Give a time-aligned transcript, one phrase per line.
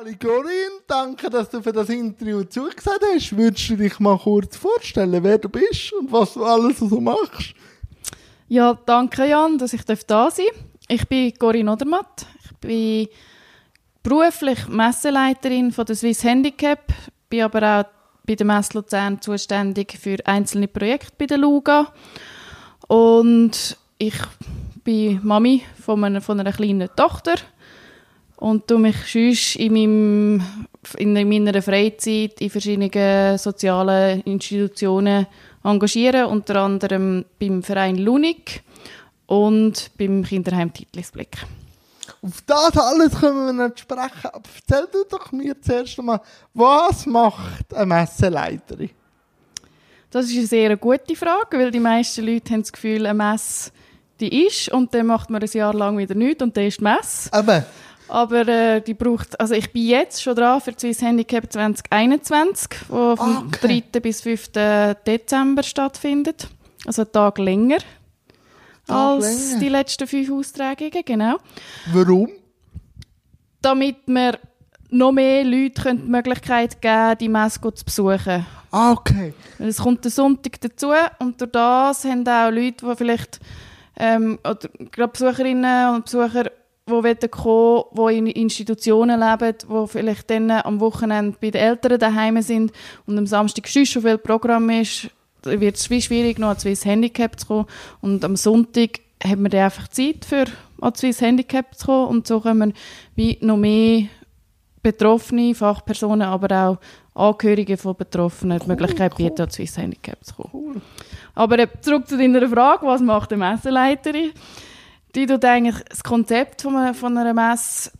[0.00, 3.36] Ali Corinne, danke, dass du für das Interview zugesagt hast.
[3.36, 7.52] Würdest du dich mal kurz vorstellen, wer du bist und was du alles so machst?
[8.48, 10.38] Ja, danke Jan, dass ich da sein darf.
[10.88, 12.24] Ich bin Corinne Odermatt.
[12.42, 13.08] Ich bin
[14.02, 16.94] beruflich Messeleiterin von der Swiss Handicap,
[17.28, 17.84] bin aber auch
[18.26, 21.92] bei der Messe Luzern zuständig für einzelne Projekte bei der Luga.
[22.88, 24.16] Und ich
[24.82, 27.34] bin Mami von einer, von einer kleinen Tochter
[28.40, 30.42] und tu mich sonst in, meinem,
[30.96, 35.26] in meiner Freizeit in verschiedenen sozialen Institutionen
[35.62, 38.62] engagieren, unter anderem beim Verein Lunik
[39.26, 41.36] und beim Kinderheim Titlisblick.
[42.22, 46.20] Auf das alles können wir nicht sprechen, aber erzähl du doch mir zuerst einmal,
[46.54, 48.90] was macht eine Messeleiterin?
[50.10, 53.70] Das ist eine sehr gute Frage, weil die meisten Leute haben das Gefühl, eine Messe
[54.20, 56.84] die ist und dann macht man ein Jahr lang wieder nichts und dann ist die
[56.84, 57.32] Messe.
[57.32, 57.64] Aber,
[58.10, 63.14] Aber äh, die braucht, also ich bin jetzt schon dran für Swiss Handicap 2021, wo
[63.14, 63.84] vom Okay.
[63.92, 64.00] 3.
[64.00, 64.50] bis 5.
[65.06, 66.48] Dezember stattfindet.
[66.86, 67.78] Also einen Tag länger
[68.86, 69.60] Tag als länger.
[69.60, 71.36] die letzten fünf Austragungen, genau.
[71.92, 72.28] warum?
[73.62, 74.38] Damit wir
[74.90, 78.44] noch mehr Leute die Möglichkeit geben die Messe zu besuchen.
[78.72, 79.34] Ah, okay.
[79.58, 83.40] Es kommt der Sonntag dazu und durch das haben auch Leute, die vielleicht,
[83.96, 86.50] ähm, oder gerade Besucherinnen und Besucher,
[86.90, 92.40] die kommen, die in Institutionen leben, die vielleicht dann am Wochenende bei den Eltern daheim
[92.42, 92.72] sind
[93.06, 95.08] und am Samstag schon schon viel Programm ist,
[95.44, 97.66] wird es wie schwierig, noch an Swiss Handicap zu kommen.
[98.00, 100.44] Und am Sonntag haben wir dann einfach Zeit für
[100.80, 102.74] an Swiss Handicap zu kommen und so können wir
[103.14, 104.04] wie noch mehr
[104.82, 106.78] Betroffene, Fachpersonen, aber auch
[107.14, 109.28] Angehörige von Betroffenen die Möglichkeit cool.
[109.28, 110.50] bieten, an Swiss Handicap zu kommen.
[110.52, 110.80] Cool.
[111.34, 114.32] Aber äh, zurück zu deiner Frage, was macht eine Messeleiterin?
[115.14, 117.90] Die tut eigentlich das Konzept von einer, von einer Messe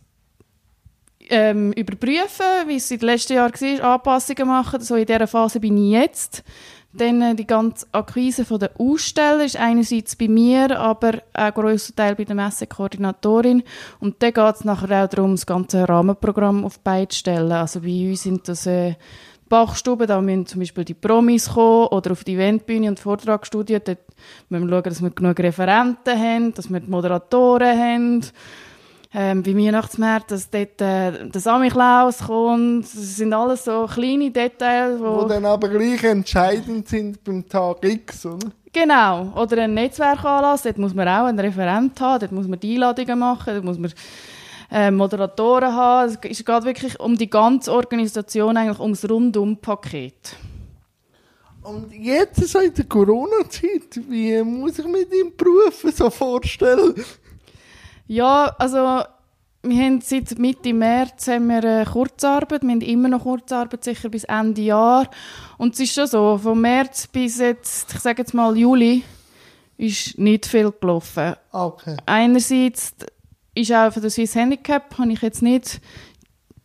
[1.29, 4.81] ähm, überprüfen, wie es in den letzten Jahren war, Anpassungen machen.
[4.81, 6.43] So in dieser Phase bin ich jetzt.
[6.93, 11.53] Dann äh, die ganze Akquise von der Aussteller ist einerseits bei mir, aber auch ein
[11.53, 13.63] grosser Teil bei der Messekoordinatorin.
[13.99, 17.51] Und dann geht es nachher auch darum, das ganze Rahmenprogramm auf beide stellen.
[17.51, 18.95] Also bei uns sind das äh,
[19.51, 23.79] Bachstuben, da müssen zum Beispiel die Promis kommen oder auf die Eventbühne und Vortragsstudio.
[23.79, 23.99] Dort
[24.47, 28.21] müssen wir schauen, dass wir genug Referenten haben, dass wir die Moderatoren haben.
[29.13, 32.85] Ähm, bei Weihnachtsmärkten, dass dort äh, der Samichlaus kommt.
[32.85, 35.27] Das sind alles so kleine Details, Wo wo...
[35.27, 38.47] dann aber gleich entscheidend sind beim Tag X, oder?
[38.71, 39.33] Genau.
[39.35, 43.19] Oder ein Netzwerkanlass, dort muss man auch einen Referent haben, dort muss man die Einladungen
[43.19, 43.91] machen, dort muss man
[44.71, 46.11] äh, Moderatoren haben.
[46.11, 50.37] Es geht wirklich um die ganze Organisation, eigentlich ums Rundum-Paket.
[51.61, 56.95] Und jetzt so in der Corona-Zeit, wie muss ich mir deinen Beruf so vorstellen?
[58.07, 59.03] Ja, also
[59.63, 62.63] wir haben seit Mitte März haben wir äh, Kurzarbeit.
[62.63, 65.07] Wir haben immer noch Kurzarbeit, sicher bis Ende Jahr.
[65.59, 69.03] Und es ist schon so, von März bis jetzt, ich sage jetzt mal Juli,
[69.77, 71.35] ist nicht viel gelaufen.
[71.51, 71.97] Okay.
[72.07, 72.95] Einerseits
[73.55, 75.81] ist auch für das Swiss Handicap, habe ich jetzt nicht,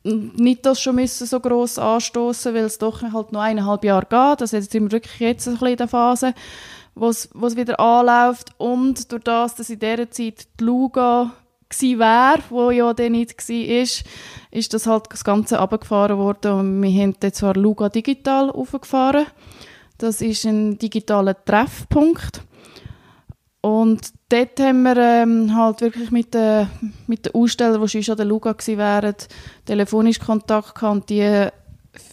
[0.04, 4.40] nicht das schon müssen so gross anstoßen, weil es doch halt noch eineinhalb Jahre geht.
[4.42, 6.34] Also jetzt sind wir wirklich jetzt ein in der Phase,
[6.94, 8.50] wo es wieder anläuft.
[8.58, 11.32] Und durch das, dass in dieser Zeit die Luga
[11.68, 14.04] gsi wäre, wo ja dann nicht gsi ist,
[14.50, 19.26] ist das halt das Ganze abgefahren worden und wir haben dann zwar Luga digital aufgefahren.
[19.98, 22.42] Das ist ein digitaler Treffpunkt.
[23.66, 26.68] Und dort haben wir ähm, halt wirklich mit den,
[27.08, 29.16] mit den Ausstellern, die schon an der Luga gewesen wären,
[29.64, 31.48] telefonisch Kontakt gehabt und die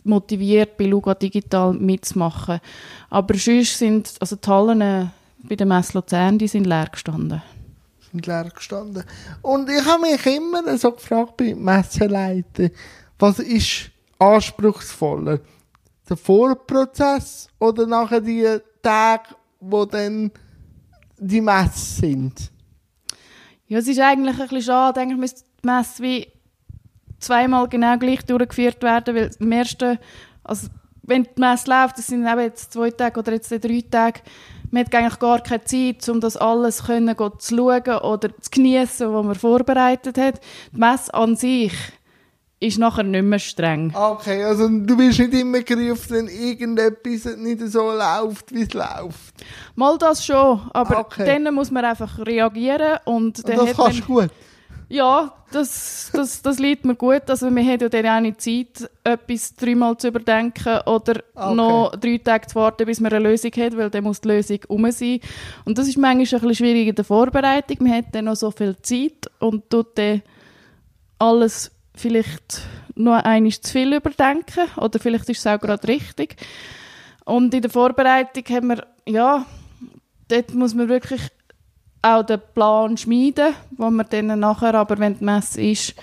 [0.03, 2.59] motiviert, bei Luga Digital mitzumachen.
[3.11, 5.05] Aber sonst sind, also die Hallen äh,
[5.43, 7.43] bei der Messe Luzern, die sind leer gestanden.
[8.11, 9.03] sind leer gestanden.
[9.43, 12.71] Und ich habe mich immer so gefragt bei Messeleiten,
[13.19, 15.39] was ist anspruchsvoller?
[16.09, 20.31] Der Vorprozess oder nachher die Tage, wo dann
[21.27, 22.51] die Messe sind?
[23.67, 24.99] Ja, es ist eigentlich ein bisschen schade.
[24.99, 26.27] Eigentlich müsste die Messe wie
[27.19, 29.97] zweimal genau gleich durchgeführt werden, weil im ersten,
[30.43, 30.67] also
[31.01, 34.21] wenn die Messe läuft, das sind eben jetzt zwei Tage oder jetzt drei Tage,
[34.71, 39.13] man hat eigentlich gar keine Zeit, um das alles können, zu schauen oder zu genießen,
[39.13, 40.41] was man vorbereitet hat.
[40.71, 41.73] Die Messe an sich
[42.63, 43.93] ist nachher nicht mehr streng.
[43.95, 49.33] Okay, also du bist nicht immer gerufen, wenn irgendetwas nicht so läuft, wie es läuft.
[49.75, 51.25] Mal das schon, aber Okay.
[51.25, 54.29] dann muss man einfach reagieren und Und das kannst du gut.
[54.89, 57.23] Ja, das, das, das liegt mir gut.
[57.27, 61.55] Also wir haben ja dann auch nicht Zeit, etwas dreimal zu überdenken oder Okay.
[61.55, 64.59] noch drei Tage zu warten, bis man eine Lösung hat, weil dann muss die Lösung
[64.67, 65.19] um sein.
[65.65, 67.77] Und das ist manchmal ein bisschen schwierig in der Vorbereitung.
[67.79, 70.21] Man hat dann noch so viel Zeit und tut dann
[71.17, 72.61] alles vielleicht
[72.95, 76.35] noch einmal zu viel überdenken oder vielleicht ist es auch gerade richtig.
[77.25, 79.45] Und in der Vorbereitung haben wir, ja,
[80.27, 81.21] dort muss man wirklich
[82.01, 85.95] auch den Plan schmieden, wo man dann nachher, aber wenn die Messe ist,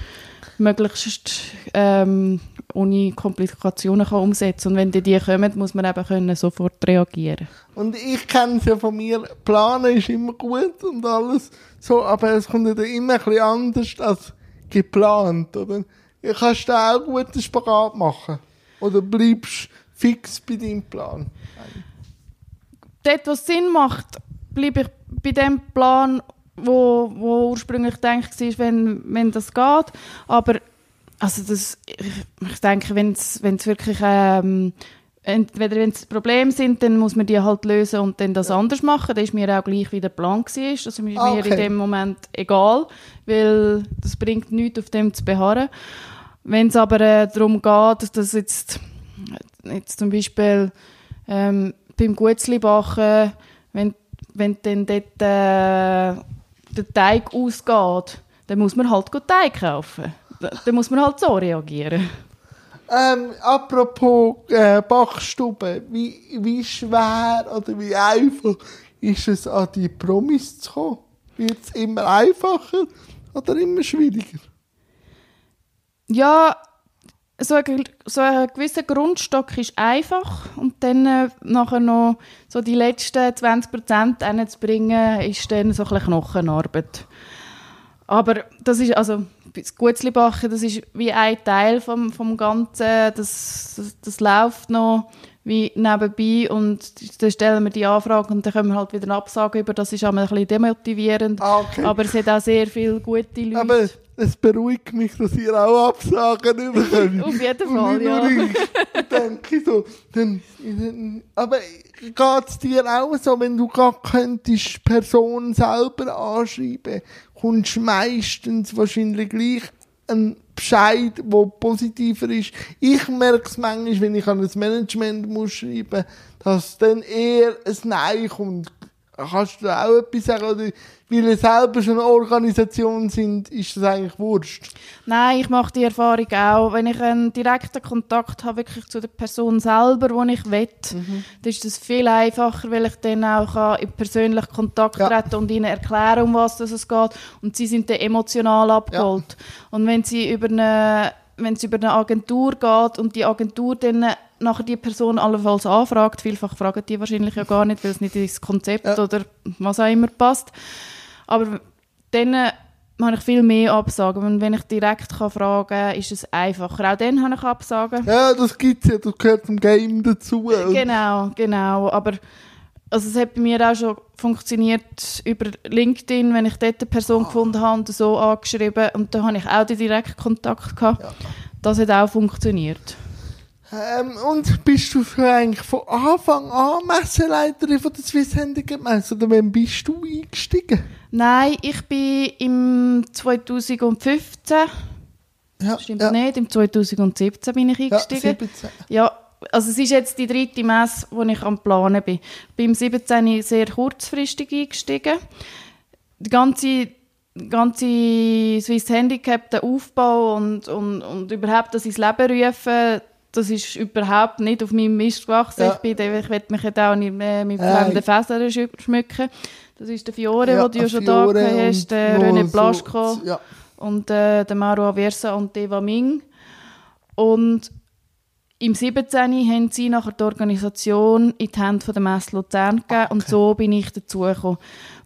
[0.58, 1.31] möglichst
[1.75, 2.40] ähm,
[2.75, 7.48] ohne Komplikationen kann umsetzen Und wenn die, die kommen, muss man eben können sofort reagieren
[7.75, 12.31] Und ich kenne es ja von mir, planen ist immer gut und alles so, aber
[12.32, 14.32] es kommt ja immer ein bisschen anders als
[14.70, 15.84] geplant, oder?
[16.22, 18.38] Kannst du auch guten Spagat machen?
[18.81, 21.26] Oder bleibst fix bei deinem Plan?
[23.02, 24.06] Dort, was Sinn macht,
[24.50, 24.88] bleibe ich
[25.22, 26.22] bei dem Plan,
[26.56, 29.87] wo, wo ursprünglich gedacht war, wenn, wenn das geht.
[30.26, 30.61] Aber
[31.19, 34.73] also das, ich, ich denke, wenn es wirklich ähm,
[35.30, 38.58] entweder wenn es Probleme sind, dann muss man die halt lösen und dann das ja.
[38.58, 39.14] anders machen.
[39.14, 40.44] Das ist mir auch gleich, wie der Plan war.
[40.44, 41.48] Das ist mir okay.
[41.48, 42.86] in dem Moment egal,
[43.26, 45.68] weil das bringt nichts, auf dem zu beharren.
[46.44, 48.80] Wenn es aber äh, darum geht, dass jetzt,
[49.64, 50.72] jetzt zum Beispiel
[51.28, 53.32] ähm, beim Gutzli-Bachen,
[53.72, 53.94] wenn,
[54.34, 56.20] wenn dann dort äh,
[56.72, 60.12] der Teig ausgeht, dann muss man halt Teig kaufen.
[60.64, 62.08] Dann muss man halt so reagieren.
[62.90, 68.56] Ähm, apropos äh, Backstube, wie, wie schwer oder wie einfach
[69.00, 70.98] ist es, an die Promis zu kommen?
[71.37, 72.84] Wird es immer einfacher
[73.32, 74.40] oder immer schwieriger?
[76.08, 76.56] Ja,
[77.38, 82.75] so ein, so ein gewisser Grundstock ist einfach und dann äh, nachher noch so die
[82.75, 84.20] letzten 20 Prozent
[84.50, 87.06] zu bringen, ist dann so ein bisschen Knochenarbeit.
[88.08, 89.25] Aber das ist, also
[89.55, 95.11] das Gutzlibachen, das ist wie ein Teil vom, vom Ganzen, das, das, das läuft noch
[95.43, 99.14] wie nebenbei und dann stellen wir die Anfrage und dann können wir halt wieder eine
[99.14, 101.85] Absage über, das ist auch ein bisschen demotivierend, ah, okay.
[101.85, 103.58] aber es hat auch sehr viele gute Leute.
[103.58, 103.88] Aber
[104.20, 107.25] es beruhigt mich, dass ihr auch Absagen bekommt.
[107.25, 108.29] Auf jeden Fall, ja.
[108.29, 110.43] Ich denke so, dann,
[111.35, 111.58] aber
[112.00, 117.00] geht es dir auch so, wenn du gar könntest Person selber anschreiben,
[117.40, 119.62] kommst meistens wahrscheinlich gleich
[120.06, 122.52] ein Bescheid, der positiver ist.
[122.81, 126.04] Ich merke es manchmal, wenn ich an das Management muss schreiben
[126.42, 128.72] dass dann eher ein Nein kommt.
[129.12, 130.44] Kannst du auch etwas sagen?
[130.44, 130.70] Oder
[131.10, 134.70] weil ihr selber schon eine Organisation sind, ist das eigentlich wurscht?
[135.06, 136.72] Nein, ich mache die Erfahrung auch.
[136.72, 141.24] Wenn ich einen direkten Kontakt habe, wirklich zu der Person selber, die ich will, mhm.
[141.42, 145.08] dann ist das viel einfacher, weil ich dann auch in persönlich Kontakt ja.
[145.08, 147.10] treten und ihnen erklären, um was es geht.
[147.42, 149.36] Und sie sind dann emotional abgeholt.
[149.36, 149.46] Ja.
[149.70, 154.04] Und wenn sie über eine wenn es über eine Agentur geht und die Agentur dann
[154.40, 158.16] nachher die Person allenfalls anfragt, vielfach fragen die wahrscheinlich ja gar nicht, weil es nicht
[158.16, 158.98] ins Konzept ja.
[158.98, 159.22] oder
[159.58, 160.52] was auch immer passt,
[161.30, 161.60] aber
[162.10, 162.50] dann äh,
[163.00, 164.22] habe ich viel mehr Absagen.
[164.22, 166.92] Und wenn ich direkt kann fragen kann, ist es einfacher.
[166.92, 168.04] Auch dann habe ich Absagen.
[168.04, 170.52] Ja, das gibt es ja, das gehört zum Game dazu.
[170.72, 171.90] Genau, genau.
[171.90, 172.12] Aber
[172.90, 177.22] also es hat bei mir auch schon funktioniert über LinkedIn, wenn ich dort eine Person
[177.22, 177.26] oh.
[177.26, 178.90] gefunden habe und so angeschrieben.
[178.94, 181.02] Und da habe ich auch den direkten Kontakt gehabt.
[181.02, 181.12] Ja.
[181.62, 182.96] Das hat auch funktioniert.
[183.72, 189.14] Ähm, und bist du für eigentlich von Anfang an Messeleiterin von der Swiss Handicap Messe
[189.14, 190.82] oder wann bist du eingestiegen?
[191.12, 194.56] Nein, ich bin im 2015.
[195.62, 196.11] Ja, Stimmt ja.
[196.11, 198.37] nicht, im 2017 bin ich eingestiegen.
[198.88, 199.18] Ja, ja,
[199.52, 202.18] also es ist jetzt die dritte Messe, wo ich am Planen bin.
[202.56, 205.18] Beim 17 sehr kurzfristig eingestiegen.
[206.18, 206.88] Die ganze
[207.49, 207.87] ganze
[208.61, 213.00] Swiss Handicap, der Aufbau und, und, und überhaupt das ins Leben rufen,
[213.32, 215.62] das ist überhaupt nicht auf meinem Mist gewachsen.
[215.62, 215.72] Ja.
[215.75, 219.28] Ich, bin, ich will mich jetzt auch nicht mehr mit fremden äh, Fässern schmücken.
[219.78, 223.20] Das ist der Fiore, ja, den du ja schon da hast, der René Blaschko so,
[223.25, 223.40] ja.
[223.76, 226.22] und äh, der Maro Aversa und Eva Ming.
[227.14, 227.70] Und
[228.58, 229.18] im 17.
[229.49, 233.06] haben sie nachher die Organisation in die Hände der Messe Luzern gegeben okay.
[233.10, 234.58] und so bin ich dazugekommen.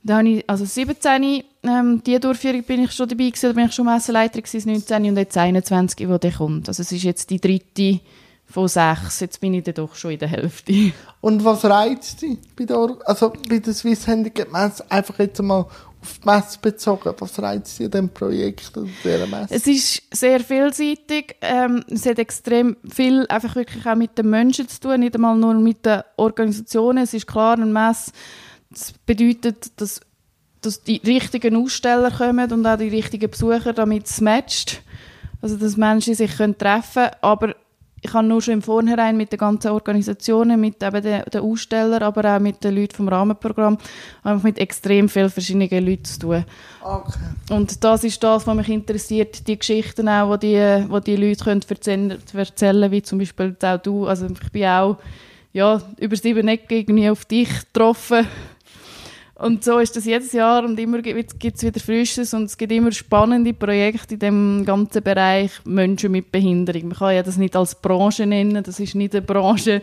[0.02, 3.66] Da habe ich, also 17, ähm, die Durchführung bin ich schon dabei gewesen, da bin
[3.66, 6.68] ich schon Messeleiter gewesen, 19 und jetzt 21, wo der kommt.
[6.68, 8.00] Also es ist jetzt die dritte
[8.46, 9.20] von sechs.
[9.20, 10.92] Jetzt bin ich dann doch schon in der Hälfte.
[11.20, 14.84] Und was reizt dich bei der, also bei der Swiss Handicap Messe?
[14.90, 17.14] Einfach jetzt mal auf die Messe bezogen.
[17.18, 19.54] Was reizt dich an diesem Projekt oder dieser Messe?
[19.54, 21.36] Es ist sehr vielseitig.
[21.40, 25.36] Ähm, es hat extrem viel einfach wirklich auch mit den Menschen zu tun, nicht einmal
[25.36, 27.04] nur mit den Organisationen.
[27.04, 28.12] Es ist klar, ein Messe
[28.74, 30.00] das bedeutet, dass,
[30.64, 34.82] dass die richtigen Aussteller kommen und auch die richtigen Besucher, damit es matcht.
[35.42, 37.16] Also, dass Menschen sich können treffen können.
[37.20, 37.54] Aber
[38.04, 42.02] ich habe nur schon im Vornherein mit den ganzen Organisationen, mit eben den, den Ausstellern,
[42.02, 43.78] aber auch mit den Leuten vom Rahmenprogramm,
[44.22, 46.44] einfach mit extrem vielen verschiedenen Leuten zu tun.
[46.82, 47.18] Okay.
[47.50, 51.44] Und das ist das, was mich interessiert, die Geschichten auch, die die, die, die Leute
[51.44, 54.06] können erzählen, erzählen wie zum Beispiel auch du.
[54.06, 54.98] Also ich bin auch
[55.54, 58.26] ja, über sieben Ecken irgendwie auf dich getroffen
[59.44, 62.72] und so ist das jedes Jahr und immer gibt es wieder Frisches und es gibt
[62.72, 66.88] immer spannende Projekte in dem ganzen Bereich Menschen mit Behinderung.
[66.88, 69.82] Man kann ja das nicht als Branche nennen, das ist nicht eine Branche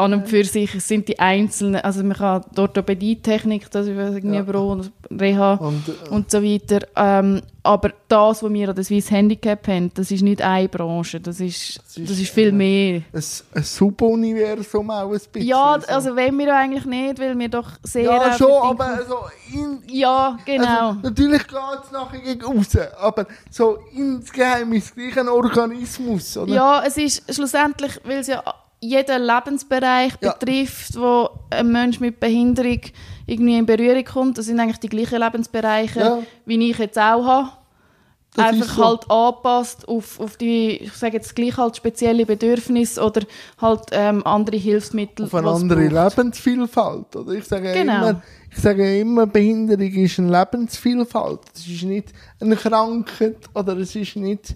[0.00, 0.70] an und für sich.
[0.82, 4.42] Sind die einzelnen, also man kann die Orthopädietechnik, das ist irgendwie ja.
[4.42, 6.86] Bro, Reha und, äh, und, so weiter.
[6.96, 11.20] Ähm, aber das, was wir an der Swiss Handicap haben, das ist nicht eine Branche,
[11.20, 13.02] das ist, das ist, das ist viel mehr.
[13.12, 15.42] Ein, ein Subuniversum auch ein bisschen.
[15.42, 18.04] Ja, also wenn wir eigentlich nicht, weil wir doch sehr...
[18.04, 19.16] Ja, schon, aber also
[19.52, 20.88] in, Ja, genau.
[20.88, 26.36] Also, natürlich geht es nachher gegen raus, aber so insgeheim ist es gleich ein Organismus,
[26.36, 26.52] oder?
[26.52, 28.42] Ja, es ist schlussendlich, weil es ja
[28.80, 30.32] jeden Lebensbereich ja.
[30.32, 32.80] betrifft, wo ein Mensch mit Behinderung
[33.26, 34.38] irgendwie in Berührung kommt.
[34.38, 36.18] Das sind eigentlich die gleichen Lebensbereiche, ja.
[36.46, 37.50] wie ich jetzt auch habe.
[38.34, 38.84] Das Einfach so.
[38.84, 43.22] halt angepasst auf, auf die, ich sage jetzt gleich halt spezielle Bedürfnisse oder
[43.60, 45.26] halt ähm, andere Hilfsmittel.
[45.26, 46.16] Auf eine andere braucht.
[46.16, 47.16] Lebensvielfalt.
[47.16, 48.08] Oder ich sage genau.
[48.08, 51.40] immer, ich sage immer, Behinderung ist eine Lebensvielfalt.
[51.56, 54.54] Es ist nicht eine Krankheit oder es ist nicht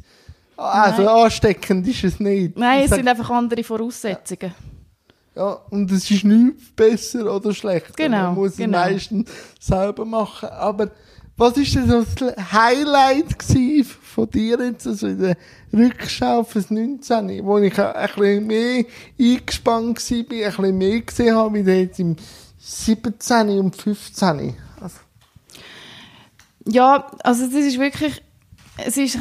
[0.56, 1.08] also Nein.
[1.08, 2.56] ansteckend ist es nicht.
[2.56, 4.54] Nein, es sind einfach andere Voraussetzungen.
[5.34, 7.92] Ja, und es ist nicht besser oder schlechter.
[7.96, 8.78] Genau, Man muss genau.
[8.84, 10.48] es meistens selber machen.
[10.48, 10.90] Aber
[11.36, 13.36] was ist denn das Highlight
[14.00, 15.36] von dir jetzt, also in der
[15.72, 18.84] Rückschau das 19, wo ich ein bisschen mehr
[19.18, 22.14] eingespannt war, ein bisschen mehr gesehen habe, wie jetzt im
[22.58, 24.54] 17 und 15?
[24.80, 24.96] Also.
[26.66, 28.22] Ja, also das ist wirklich
[28.76, 29.18] es ist,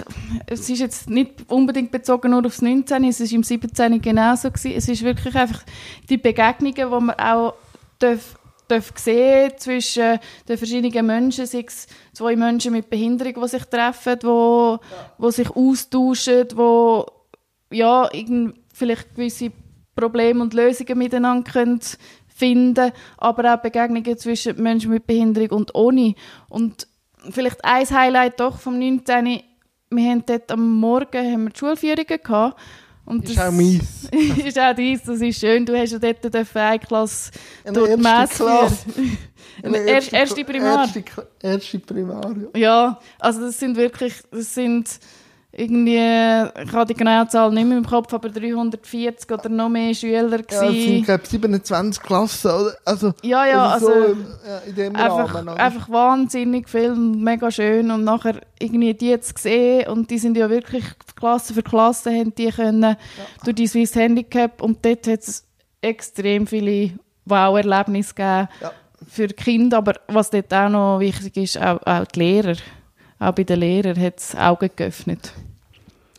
[0.47, 4.73] es ist jetzt nicht unbedingt bezogen nur aufs 19, es ist im 17 genauso gewesen.
[4.75, 5.63] Es ist wirklich einfach
[6.09, 7.53] die Begegnungen, die man auch
[7.99, 13.65] darf, darf sehen zwischen den verschiedenen Menschen, sei es zwei Menschen mit Behinderung, die sich
[13.65, 14.77] treffen, die,
[15.23, 18.09] die sich austauschen, die ja,
[18.73, 19.51] vielleicht gewisse
[19.95, 21.79] Probleme und Lösungen miteinander können
[22.27, 26.15] finden, aber auch Begegnungen zwischen Menschen mit Behinderung und ohne.
[26.49, 26.87] Und
[27.29, 29.41] vielleicht ein Highlight doch vom 19.
[29.89, 32.59] Wir haben dort am Morgen haben wir die Schulführungen gehabt.
[33.05, 34.09] Und ist das, auch meins.
[34.45, 35.65] ist auch dies, das ist schön.
[35.65, 37.31] Du hast ja dort eine Klasse
[37.65, 38.67] durch die Messe
[39.61, 40.85] Eine erste, erste Primar.
[40.85, 41.03] Erste,
[41.41, 42.59] erste Primar, ja.
[42.59, 44.99] Ja, also das sind wirklich, das sind
[45.55, 49.93] irgendwie, ich habe die genaue Zahl nicht mehr im Kopf, aber 340 oder noch mehr
[49.93, 50.63] Schüler gewesen.
[50.63, 52.75] Ja, es sind, glaube 27 Klassen, oder?
[52.83, 55.49] Also, ja, ja, also, so ja, in dem einfach, Rahmen.
[55.49, 60.37] Einfach wahnsinnig viel und mega schön und nachher irgendwie die jetzt gesehen und die sind
[60.37, 62.97] ja wirklich Klasse für Klasse, haben die können ja.
[63.43, 65.45] durch die Swiss Handicap und dort hat es
[65.81, 66.93] extrem viele
[67.25, 68.71] Wow-Erlebnisse gegeben ja.
[69.07, 72.55] für Kinder, aber was dort auch noch wichtig ist, auch, auch die Lehrer
[73.23, 75.33] auch bei den Lehrern hat es Augen geöffnet.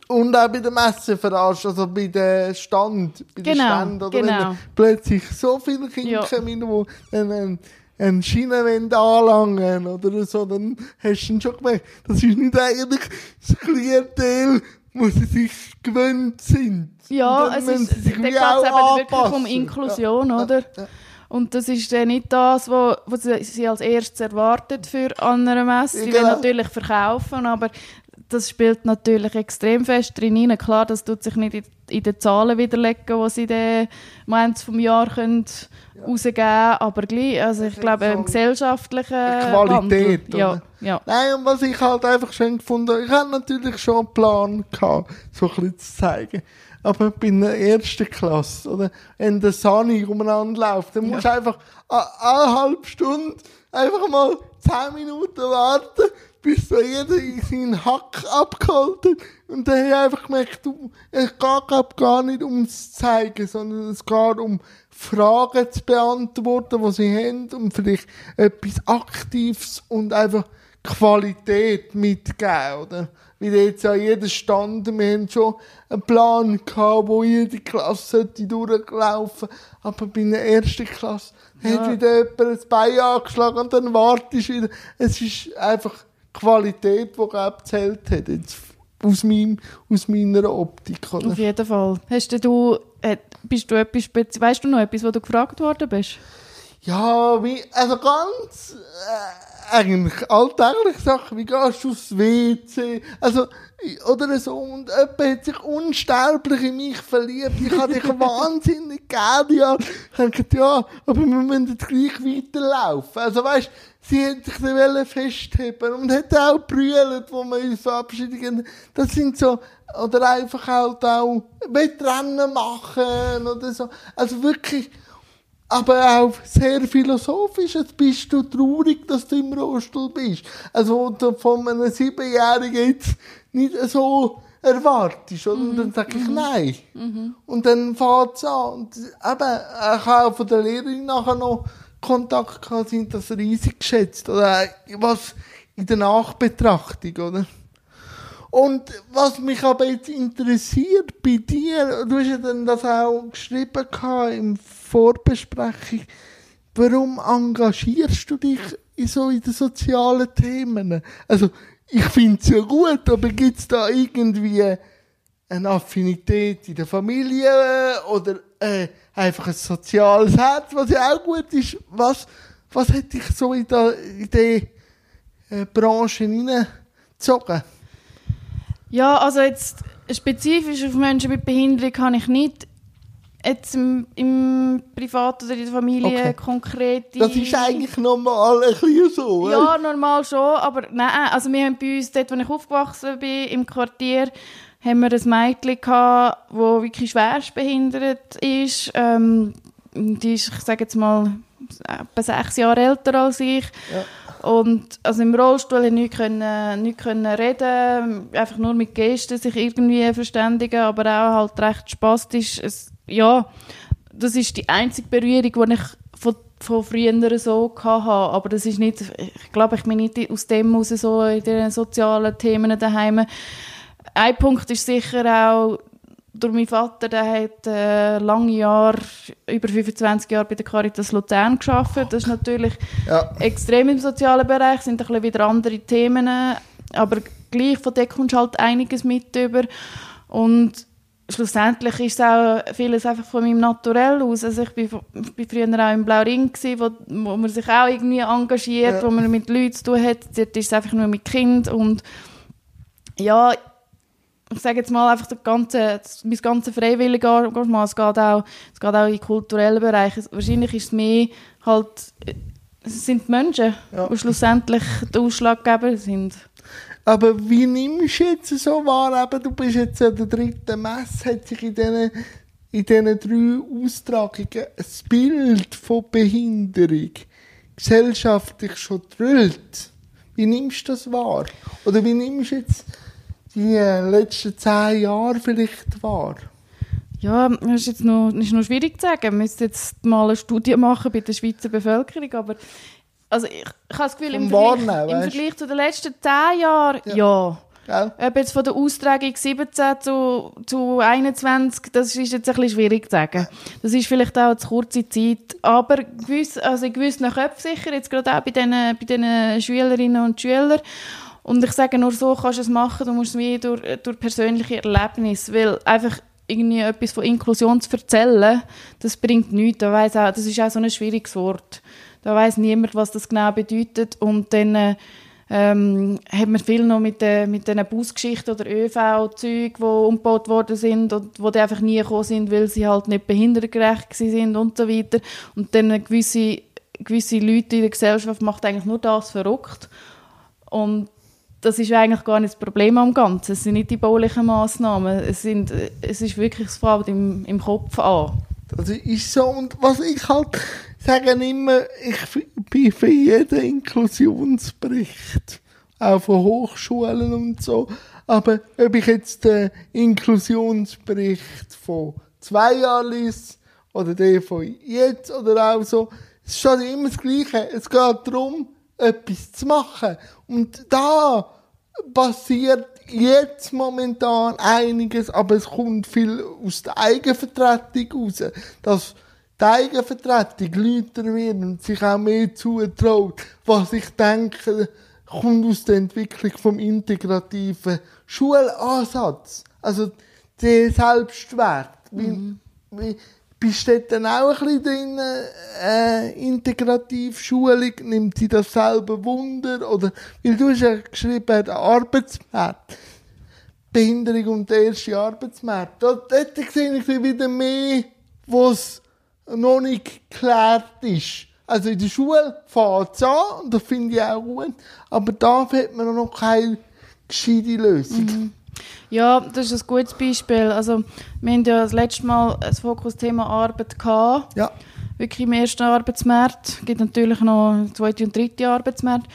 [0.08, 4.50] Und auch bei der Messeveranstaltung, also bei dem Stand, bei genau, Stand, oder genau.
[4.50, 6.24] wenn plötzlich so viele Kinder ja.
[6.24, 7.58] kommen, die einen,
[7.98, 13.00] einen Schienenwand anlangen oder so, dann hast du schon gemerkt, das ist nicht eigentlich
[13.46, 16.90] das Klientel, wo sie sich gewöhnt sind.
[17.08, 20.42] Ja, es ist, da geht es eben wirklich um Inklusion, ja.
[20.42, 20.58] oder?
[20.76, 20.86] Ja.
[21.28, 25.98] Und das ist dann nicht das, was, was sie als erstes erwartet für andere Messe.
[25.98, 26.22] Sie genau.
[26.22, 27.70] will natürlich verkaufen, aber
[28.28, 30.58] das spielt natürlich extrem fest drin rein.
[30.58, 33.88] Klar, das tut sich nicht in, in den Zahlen widerlegen, die sie dann
[34.26, 35.44] am Ende des Jahres können
[35.94, 36.04] ja.
[36.04, 40.22] rausgeben aber gleich, also ich glaube, so im gesellschaftlichen Qualität.
[40.32, 40.38] Wandel.
[40.38, 41.00] Ja, ja.
[41.06, 44.64] Nein, und was ich halt einfach schön gefunden habe, ich hatte natürlich schon einen Plan
[44.70, 46.42] gehabt, so ein bisschen zu zeigen
[46.84, 48.90] aber bei einer ersten Klasse, oder?
[49.16, 53.36] Wenn der Sani umeinander läuft, dann musst du einfach eine halbe Stunde
[53.72, 56.10] einfach mal zehn Minuten warten,
[56.44, 59.16] bis da jeder seinen Hack abgeholt hat.
[59.48, 60.68] Und dann habe ich einfach gemerkt,
[61.10, 64.60] es geht gar nicht ums Zeigen, sondern es geht um
[64.90, 70.44] Fragen zu beantworten, die sie haben und vielleicht etwas Aktives und einfach
[70.82, 73.08] Qualität mitgeben, oder?
[73.38, 75.54] Wie jetzt an jedem Stand, wir haben schon
[75.88, 79.48] einen Plan gehabt, wo jede Klasse durchlaufen
[79.82, 81.32] aber bei der ersten Klasse
[81.62, 81.70] ja.
[81.70, 84.68] hat wieder jemand ein Bein angeschlagen und dann wartest du wieder.
[84.98, 85.94] Es ist einfach
[86.34, 88.56] Qualität, die gezählt hat, jetzt
[89.02, 91.12] aus, meinem, aus meiner Optik.
[91.12, 91.28] Oder?
[91.28, 91.96] Auf jeden Fall.
[92.10, 92.78] Hast du,
[93.44, 94.10] bist du etwas,
[94.40, 96.18] weißt du noch etwas, wo du gefragt worden bist?
[96.82, 103.46] Ja, wie, also ganz, äh, eigentlich alltägliche Sachen, wie gehst du aufs WC, also,
[104.06, 109.54] oder so, und jemand hat sich unsterblich in mich verliebt, ich habe dich wahnsinnig gerne,
[109.54, 109.76] ja.
[109.78, 113.22] Ich habe gedacht, ja, aber wir müssen jetzt gleich weiterlaufen.
[113.22, 113.70] Also weißt,
[114.02, 118.66] sie hat sich dann festheben und hat auch brüllt, wo wir uns verabschiedigen.
[118.92, 119.58] Das sind so,
[120.02, 123.88] oder einfach halt auch Wettrennen machen oder so.
[124.16, 124.90] Also wirklich,
[125.68, 127.74] aber auch sehr philosophisch.
[127.74, 130.44] Jetzt bist du traurig, dass du im Rollstuhl bist.
[130.72, 133.16] Also von einem Siebenjährigen jetzt
[133.54, 135.46] nicht so erwartest.
[135.46, 135.60] Oder?
[135.60, 136.74] Und dann sage ich nein.
[137.46, 138.72] Und dann fängt es an.
[138.72, 141.64] Und eben, ich habe auch von der Lehrerin nachher noch
[142.00, 144.28] Kontakt gehabt, sind das riesig geschätzt.
[144.28, 144.68] Oder
[144.98, 145.34] was
[145.76, 147.46] in der Nachbetrachtung, oder?
[148.50, 148.82] Und
[149.12, 154.32] was mich aber jetzt interessiert bei dir, du hast ja dann das auch geschrieben gehabt
[154.32, 156.02] im Vorbesprechung,
[156.76, 158.60] warum engagierst du dich
[158.94, 161.02] in so in den sozialen Themen?
[161.26, 161.50] Also,
[161.88, 164.76] ich finde es ja gut, aber gibt es da irgendwie
[165.48, 167.50] eine Affinität in der Familie
[168.10, 171.76] oder äh, einfach ein soziales Herz, was ja auch gut ist?
[171.90, 172.26] Was,
[172.72, 174.68] was hat dich so in, da, in die
[175.50, 177.62] äh, Branche hineingezogen?
[178.90, 179.78] Ja, also jetzt
[180.10, 182.66] spezifisch auf Menschen mit Behinderung kann ich nicht
[183.44, 186.34] jetzt im, im Privat oder in der Familie Okay.
[186.34, 187.18] konkrete...
[187.18, 189.50] Das ist eigentlich normal ein bisschen so.
[189.50, 193.48] Ja, normal schon, aber nein, also wir haben bei uns, dort wo ich aufgewachsen bin,
[193.48, 194.30] im Quartier,
[194.84, 198.90] haben wir ein Mädchen gehabt, das wirklich schwerst behindert ist.
[198.94, 199.54] Ähm,
[199.94, 201.32] die ist, ich sage jetzt mal,
[201.88, 203.64] etwa sechs Jahre älter als ich.
[204.42, 210.12] Und also im Rollstuhl nicht können, nicht können reden, einfach nur mit Gesten sich irgendwie
[210.12, 212.58] verständigen, aber auch halt recht spastisch.
[212.62, 213.46] Es, ja,
[214.12, 215.80] das ist die einzige Berührung, die ich
[216.18, 218.08] von, von früher so hatte.
[218.10, 221.70] Aber das ist nicht, ich glaube, ich bin nicht aus dem heraus so in den
[221.70, 223.26] sozialen Themen daheim.
[224.14, 225.78] Ein Punkt ist sicher auch,
[226.36, 228.98] durch meinen Vater, der hat äh, lange Jahre,
[229.48, 232.12] über 25 Jahre bei der Caritas Luzern gearbeitet.
[232.12, 232.74] Das ist natürlich
[233.06, 233.30] Ja.
[233.38, 236.28] extrem im sozialen Bereich, sind ein bisschen wieder andere Themen,
[236.92, 237.18] aber
[237.52, 239.62] gleich von dort kommst du halt einiges mit über.
[240.26, 240.86] Und
[241.30, 244.44] schlussendlich ist auch vieles einfach von meinem Naturell aus.
[244.44, 244.88] Also ich bin
[245.48, 249.02] früher auch im Blauring, gewesen, wo, wo man sich auch irgendwie engagiert, Ja.
[249.02, 250.18] wo man mit Leuten zu tun hat.
[250.36, 252.02] Dort ist es einfach nur mit Kind und
[253.18, 253.52] ja,
[254.52, 258.44] ich sage jetzt mal einfach das ganze, das, mein ganze freiwillige Engagement, es geht auch,
[258.72, 260.24] es geht auch in kulturellen Bereichen.
[260.30, 261.28] Wahrscheinlich ist es mehr
[261.64, 262.12] halt,
[262.82, 264.08] es sind die Menschen, Ja.
[264.08, 266.34] die schlussendlich der Ausschlaggeber sind.
[267.04, 271.26] Aber wie nimmst du jetzt so wahr, eben, du bist jetzt an der dritten Messe,
[271.26, 272.10] hat sich in diesen,
[272.72, 277.10] in diesen drei Austragungen ein Bild von Behinderung
[277.76, 279.90] gesellschaftlich schon drüllt.
[280.34, 281.46] Wie nimmst du das wahr?
[281.84, 282.86] Oder wie nimmst du jetzt
[283.54, 286.36] die äh, letzten zehn Jahre vielleicht wahr?
[287.20, 289.22] Ja, das ist jetzt noch, ist noch schwierig zu sagen.
[289.22, 292.56] Wir müssen jetzt mal eine Studie machen bei der Schweizer Bevölkerung, aber
[293.34, 295.20] also ich, ich habe das Gefühl, im Vergleich, im?
[295.22, 297.58] Vergleich zu den letzten zehn Jahren, ja.
[297.86, 298.12] Gell?
[298.16, 303.10] Ob jetzt von der Austragung 17 zu, zu 21, das ist jetzt ein bisschen schwierig
[303.10, 303.46] zu sagen.
[303.82, 305.56] Das ist vielleicht auch eine zu kurze Zeit.
[305.60, 310.40] Aber gewiss, also in gewissen Köpfen sicher, jetzt gerade auch bei diesen, bei Schülerinnen und
[310.40, 310.80] Schülern.
[311.42, 314.18] Und ich sage, nur so kannst du es machen, du musst es wie durch, durch
[314.18, 318.62] persönliche Erlebnisse, weil einfach irgendwie etwas von Inklusion zu erzählen,
[319.00, 319.82] das bringt nichts.
[319.82, 321.82] Weiss auch, das ist auch so ein schwieriges Wort.
[322.24, 324.16] Da weiß niemand, was das genau bedeutet.
[324.18, 324.94] Und dann äh,
[325.50, 330.74] ähm, hat man viel noch mit, den mit den Busgeschichten oder ÖV-Zügen, die umgebaut worden
[330.74, 334.78] sind und wo die einfach nie gekommen sind, weil sie halt nicht behindertengerecht sind und
[334.78, 335.20] so weiter.
[335.54, 336.62] Und dann gewisse,
[336.98, 339.90] gewisse Leute in der Gesellschaft macht eigentlich nur das verrückt.
[340.70, 341.10] Und
[341.60, 343.52] das ist eigentlich gar nicht das Problem am Ganzen.
[343.52, 345.18] Es sind nicht die baulichen Massnahmen.
[345.18, 348.42] Es, sind, es ist wirklich das Fällt im, im Kopf an.
[348.76, 349.46] Das ist so.
[349.46, 350.48] Und was ich halt
[350.98, 355.60] sage immer, ich bin für jeden Inklusionsbericht,
[355.98, 357.88] auch von Hochschulen und so.
[358.26, 363.54] Aber ob ich jetzt den Inklusionsbericht von zwei Jahren lese
[363.92, 366.08] oder den von jetzt oder auch so,
[366.44, 367.70] es ist schon immer das Gleiche.
[367.70, 370.16] Es geht darum, etwas zu machen.
[370.46, 371.50] Und da
[372.12, 378.42] passiert jetzt momentan einiges, aber es kommt viel aus der Eigenvertretung raus.
[378.82, 379.14] Dass
[379.60, 384.88] die Eigenvertretung lauter wird und sich auch mehr zutraut, was ich denke,
[385.26, 389.64] kommt aus der Entwicklung vom integrativen Schulansatz.
[389.80, 390.10] Also
[390.60, 391.90] der Selbstwert.
[392.10, 392.56] Wie,
[392.92, 393.16] wie,
[393.64, 395.20] bist du dann auch ein bisschen drin,
[395.82, 402.98] äh, Integrativschulung, nimmt sie das selber Wunder, oder, weil du hast ja geschrieben, der Arbeitsmarkt,
[403.90, 408.04] Behinderung und der erste Arbeitsmarkt, dort, dort sehe ich wieder mehr,
[408.46, 409.00] was
[409.48, 411.46] noch nicht geklärt ist.
[411.66, 414.74] Also in der Schule fängt es an, und das finde ich auch gut,
[415.08, 416.76] aber da hat man noch keine
[417.26, 418.26] gescheite Lösung.
[418.26, 418.52] Mhm.
[419.10, 420.70] Ja, das ist ein gutes Beispiel.
[420.70, 421.04] Also,
[421.40, 424.56] wir haben ja das letzte Mal das Fokusthema Arbeit gehabt.
[424.56, 424.70] Ja.
[425.18, 426.68] Wirklich im ersten Arbeitsmarkt.
[426.68, 429.28] Es gibt natürlich noch einen zweiten und dritten Arbeitsmarkt.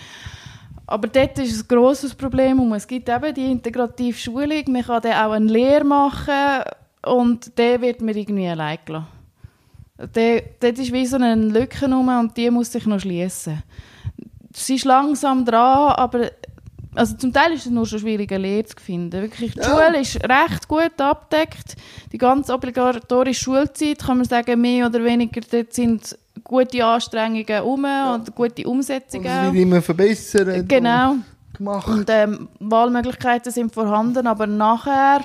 [0.88, 2.60] Aber dort ist ein grosses Problem.
[2.60, 4.63] Und es gibt eben die integrative Schulung.
[4.67, 6.63] Man kann dann auch eine Lehre machen
[7.06, 9.08] und der wird mir irgendwie allein gelassen.
[10.15, 13.62] Der, dort ist wie so eine Lücke rum und die muss sich noch schließen.
[14.54, 16.32] Sie ist langsam dran, aber
[17.00, 19.22] also zum Teil ist es nur schon schwierig, eine Lehre zu finden.
[19.22, 19.66] Wirklich, die Ja.
[19.66, 21.76] Schule ist recht gut abgedeckt.
[22.12, 27.86] Die ganze obligatorische Schulzeit, kann man sagen, mehr oder weniger, dort sind gute Anstrengungen um
[28.14, 29.26] und gute Und Umsetzungen.
[29.26, 29.54] es auch.
[29.54, 31.12] wird immer verbessert Genau.
[31.12, 31.24] und
[31.58, 31.88] gemacht.
[31.88, 35.22] Und ähm, Wahlmöglichkeiten sind vorhanden, aber nachher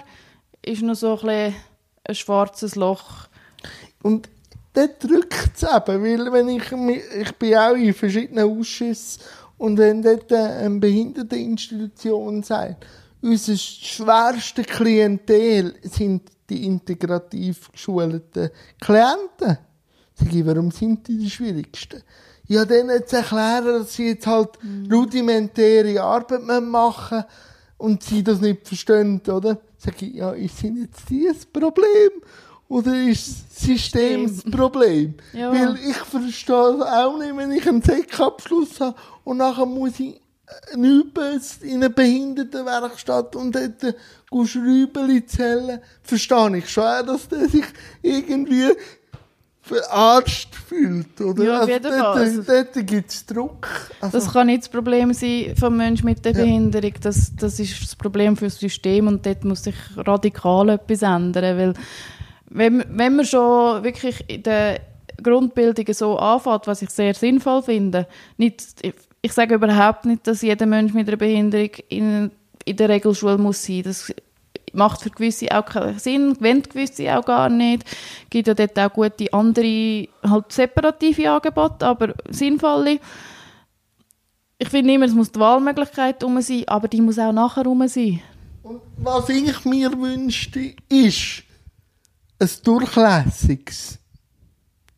[0.62, 1.54] ist noch so ein, bisschen
[2.08, 3.28] ein schwarzes Loch.
[4.02, 4.28] Und
[4.74, 6.62] dort drückt es eben, weil wenn ich,
[7.20, 9.22] ich bin auch in verschiedenen Ausschüssen
[9.64, 12.84] und wenn dort eine Behinderteninstitution sagt,
[13.22, 19.56] unser schwerste Klientel sind die integrativ geschulten Klienten.
[20.12, 22.02] Sag ich, warum sind die die schwierigsten?
[22.46, 24.50] Ja, denen zu erklären, dass sie jetzt halt
[24.92, 27.24] rudimentäre Arbeit machen müssen
[27.78, 29.58] und sie das nicht verstehen, oder?
[29.78, 32.10] Sag ich, ja, ist sind jetzt die das Problem?
[32.68, 35.14] Oder ist das System das Problem?
[35.32, 35.50] Ja.
[35.50, 38.94] Weil ich verstehe es auch nicht, wenn ich einen Sek-Abschluss habe
[39.24, 40.20] und nachher muss ich
[40.74, 43.94] ein Übels in eine Behindertenwerkstatt und dort äh,
[44.46, 45.80] Schrübeli zählen.
[46.02, 47.64] Verstehe ich schon, dass der sich
[48.02, 48.68] irgendwie
[49.62, 51.42] verarscht fühlt, oder?
[51.44, 52.18] Ja, auf also jeden dort, Fall.
[52.18, 53.66] Also- dort gibt es Druck.
[54.00, 56.42] Also, Das kann nicht das Problem sein vom Menschen mit der Ja.
[56.42, 56.92] Behinderung.
[57.00, 61.56] Das, das ist das Problem für das System und dort muss sich radikal etwas ändern.
[61.58, 61.74] Weil
[62.50, 64.80] wenn, wenn man schon wirklich in der
[65.22, 68.06] Grundbildung so anfängt, was ich sehr sinnvoll finde,
[68.36, 68.84] nicht,
[69.24, 72.30] ich, sage überhaupt nicht, dass jeder Mensch mit einer Behinderung in,
[72.66, 73.82] in der Regelschule muss sein.
[73.82, 74.12] Das
[74.74, 77.84] macht für gewisse auch keinen Sinn, wenn gewisse auch gar nicht.
[77.86, 83.00] Es gibt ja dort auch gute andere, halt separative Angebote, aber sinnvolle.
[84.58, 87.86] Ich finde immer, es muss die Wahlmöglichkeit rum sein, aber die muss auch nachher rum
[87.88, 88.20] sein.
[88.62, 91.44] Und was ich mir wünschte, ist
[92.38, 93.98] ein durchlässiges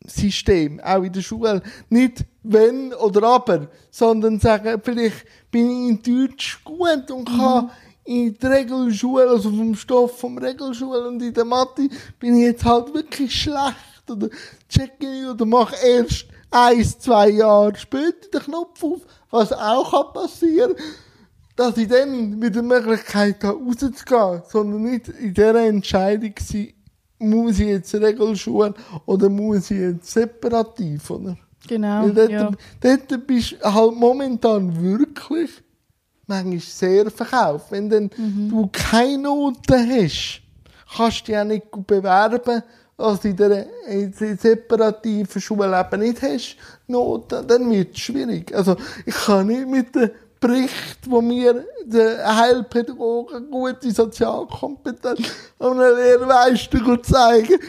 [0.05, 1.61] System, auch in der Schule.
[1.89, 7.71] Nicht wenn oder aber, sondern sagen, vielleicht bin ich in Deutsch gut und kann
[8.05, 12.65] in der Regelschule, also vom Stoff vom Regelschule und in der Mathe, bin ich jetzt
[12.65, 14.29] halt wirklich schlecht oder
[14.69, 20.13] checke ich oder mache erst eins, zwei Jahre später den Knopf auf, was auch kann
[20.13, 20.75] passieren
[21.57, 26.73] dass ich dann mit der Möglichkeit habe, rauszugehen, sondern nicht in dieser Entscheidung sein,
[27.17, 28.75] muss ich jetzt Regelschule
[29.07, 31.35] oder muss ich jetzt separativ, oder?
[31.67, 32.51] Genau, Weil dort, ja.
[32.81, 35.49] dort bist du halt momentan wirklich
[36.27, 37.67] manchmal sehr verkauft.
[37.71, 38.49] Wenn dann Mhm.
[38.49, 40.41] du keine Noten hast,
[40.95, 42.61] kannst du dich auch nicht gut bewerben,
[42.97, 48.53] als in der, in der separativen Schule eben nicht hast, Noten, dann wird es schwierig.
[48.55, 55.19] Also, ich kann nicht mit dem Bericht, wo mir der Heilpädagoge gute Sozialkompetenz
[55.59, 57.59] an einer Lehrmeister zeigen,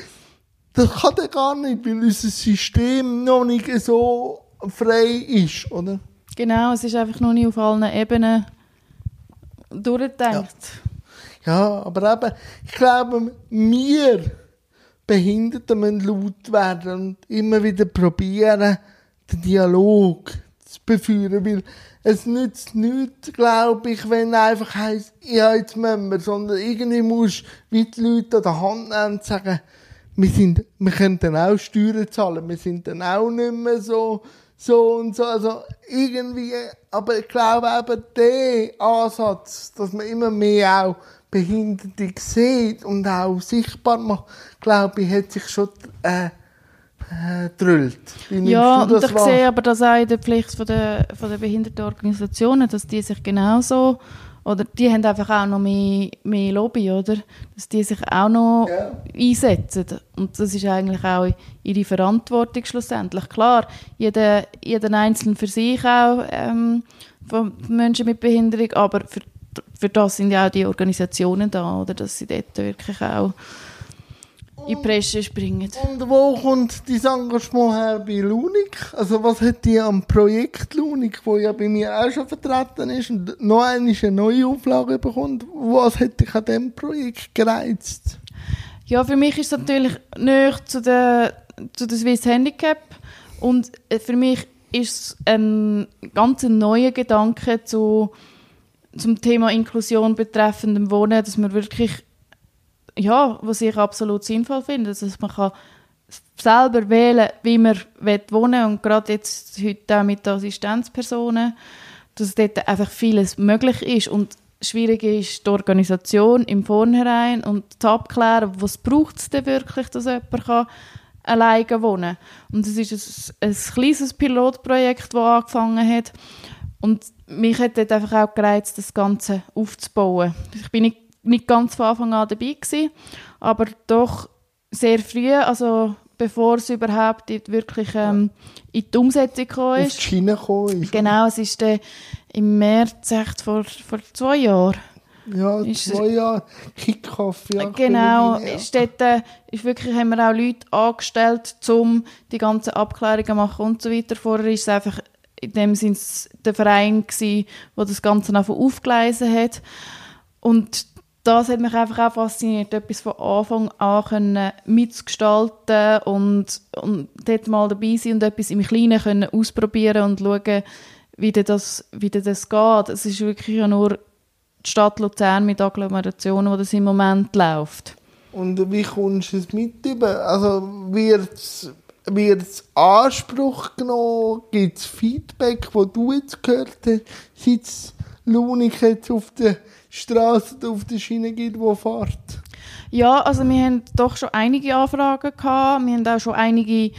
[0.78, 5.98] das kann er gar nicht, weil unser System noch nicht so frei ist, oder?
[6.36, 8.46] Genau, es ist einfach noch nicht auf allen Ebenen
[9.70, 10.54] durchgedacht.
[11.44, 12.32] Ja, aber eben,
[12.64, 14.24] ich glaube, wir
[15.06, 18.78] Behinderten müssen laut werden und immer wieder probieren,
[19.32, 20.30] den Dialog
[20.64, 21.62] zu beführen, weil
[22.04, 27.44] es nützt nichts, glaube ich, wenn einfach heisst, ja, jetzt müssen wir, sondern irgendwie musst
[27.70, 29.60] du die Leute an der Hand nehmen und sagen,
[30.18, 34.22] wir, sind, wir können dann auch Steuern zahlen, wir sind dann auch nicht mehr so,
[34.56, 36.52] so und so, also irgendwie,
[36.90, 40.96] aber ich glaube eben, der Ansatz, dass man immer mehr auch
[41.30, 44.24] Behinderte sieht und auch sichtbar macht,
[44.60, 45.68] glaube ich, hat sich schon
[46.02, 48.00] äh, äh, drüllt.
[48.30, 49.24] Ja, und ich wahr?
[49.24, 53.22] sehe aber das auch in der Pflicht von der, von der Behindertenorganisationen, dass die sich
[53.22, 54.00] genauso,
[54.48, 57.16] oder die haben einfach auch noch mehr, mehr Lobby, oder?
[57.54, 58.92] Dass die sich auch noch Ja.
[59.14, 60.00] einsetzen.
[60.16, 61.28] Und das ist eigentlich auch
[61.62, 63.28] ihre Verantwortung schlussendlich.
[63.28, 63.66] Klar,
[63.98, 66.82] jeder, jeder Einzelne für sich auch, ähm,
[67.28, 69.20] von Menschen mit Behinderung, aber für,
[69.78, 71.92] für das sind ja auch die Organisationen da, oder?
[71.92, 73.32] Dass sie dort wirklich auch
[74.68, 75.70] in die Presse springen.
[75.88, 78.92] Und wo kommt dein Engagement her bei Lunik?
[78.92, 83.10] Also was hat die am Projekt Lunik, wo ja bei mir auch schon vertreten ist
[83.10, 88.18] und noch eine neue Auflage bekommt, was hat dich an diesem Projekt gereizt?
[88.86, 91.34] Ja, für mich ist es natürlich näher zu der,
[91.74, 92.78] zu der Swiss Handicap
[93.40, 98.10] und äh, für mich ist es ein ganz neuer Gedanke zu,
[98.96, 102.04] zum Thema Inklusion betreffend Wohnen, dass man wirklich
[102.98, 105.52] ja, was ich absolut sinnvoll finde, dass man kann
[106.40, 107.78] selber wählen, wie man
[108.30, 108.64] wohnen will.
[108.64, 111.56] Und gerade jetzt heute auch mit Assistenzpersonen,
[112.14, 114.08] dass dort einfach vieles möglich ist.
[114.08, 119.88] Und schwierig ist die Organisation im Vornherein und zu abklären, was braucht es denn wirklich,
[119.88, 120.66] dass jemand kann
[121.22, 122.56] alleine wohnen kann.
[122.56, 126.12] Und es ist ein, ein kleines Pilotprojekt, das angefangen hat.
[126.80, 130.34] Und mich hat dort einfach auch gereizt, das Ganze aufzubauen.
[130.54, 132.90] Ich bin nicht nicht ganz von Anfang an dabei gewesen,
[133.40, 134.28] aber doch
[134.70, 138.30] sehr früh, also bevor es überhaupt wirklich ähm,
[138.72, 139.92] in die Umsetzung gekommen ist.
[139.92, 140.92] Auf die Schiene gekommen ist.
[140.92, 141.78] Genau, es ist äh,
[142.32, 144.76] im März echt vor, vor zwei Jahren.
[145.34, 146.42] Ja, ist, zwei Jahre
[146.74, 147.44] Kickoff.
[147.52, 152.70] Ja, genau, ist dort, äh, ist wirklich, haben wir auch Leute angestellt, um die ganzen
[152.70, 154.16] Abklärungen zu machen und so weiter.
[154.16, 155.00] Vorher war es einfach
[155.40, 155.96] in dem Sinne
[156.44, 157.44] der Verein der
[157.76, 159.62] das Ganze einfach aufgeleisen hat.
[160.40, 160.86] Und
[161.24, 167.68] das hat mich einfach auch fasziniert, etwas von Anfang an mitzugestalten und, und dort mal
[167.68, 170.62] dabei sein und etwas im Kleinen können ausprobieren und schauen,
[171.16, 172.88] wie das, wie das geht.
[172.88, 173.98] Es ist wirklich nur
[174.64, 177.96] die Stadt Luzern mit Agglomerationen, wo das im Moment läuft.
[178.32, 179.74] Und wie kommst du es mit?
[180.02, 184.42] Also wird es Anspruch genommen?
[184.50, 187.02] Gibt es Feedback, wo du jetzt gehört hast,
[187.34, 189.56] seit Lunik jetzt auf der
[189.90, 192.42] Straße auf der Schiene gibt, die fährt?
[192.90, 195.86] Ja, also wir haben doch schon einige Anfragen gehabt.
[195.86, 196.92] Wir haben auch schon einige,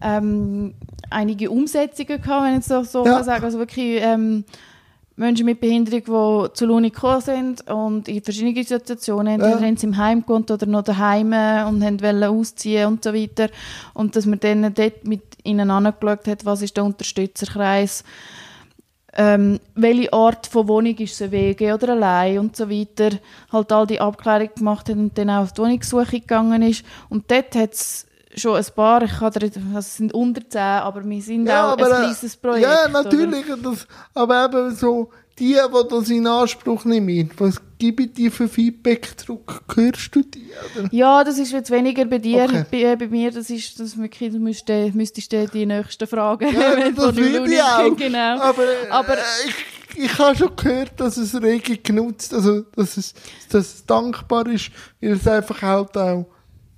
[0.00, 0.74] ähm,
[1.10, 3.22] einige Umsetzungen gehabt, wenn ich so, so ja.
[3.22, 3.44] sagen.
[3.44, 4.44] Also wirklich ähm,
[5.16, 9.66] Menschen mit Behinderung, die zu Luni gekommen sind und in verschiedenen Situationen, entweder ja.
[9.66, 11.32] haben sie im Heim gewohnt oder noch daheim
[11.68, 13.48] und wollten ausziehen und so weiter.
[13.94, 18.06] Und dass man dann dort mit ihnen angeschaut hat, was ist der Unterstützerkreis ist
[19.14, 23.16] ähm, welche Art von Wohnung ist es, WG oder allein und so weiter,
[23.52, 26.84] halt all die Abklärungen gemacht hat und dann auch auf die Wohnungssuche gegangen ist.
[27.08, 30.60] Und dort hat es schon ein paar, ich kann dir, also es sind unter zehn,
[30.60, 32.62] aber wir sind ja, auch aber, ein äh, kleines Projekt.
[32.62, 38.32] Ja, natürlich, das, aber eben so die, die das in Anspruch nehmen, was gebe ich
[38.32, 39.62] für Feedback zurück?
[39.74, 40.50] Hörst du die?
[40.76, 40.88] Oder?
[40.92, 42.44] Ja, das ist jetzt weniger bei dir.
[42.44, 42.64] Okay.
[42.70, 46.90] Bei, äh, bei, mir, das ist, das wirklich, du müsstest, du die nächsten Fragen ja,
[46.90, 47.96] das will ich auch.
[47.96, 48.40] Genau.
[48.40, 53.14] Aber, äh, Aber ich, ich habe schon gehört, dass es rege genutzt, also, dass es,
[53.50, 54.70] dass es dankbar ist,
[55.00, 56.26] weil es einfach halt auch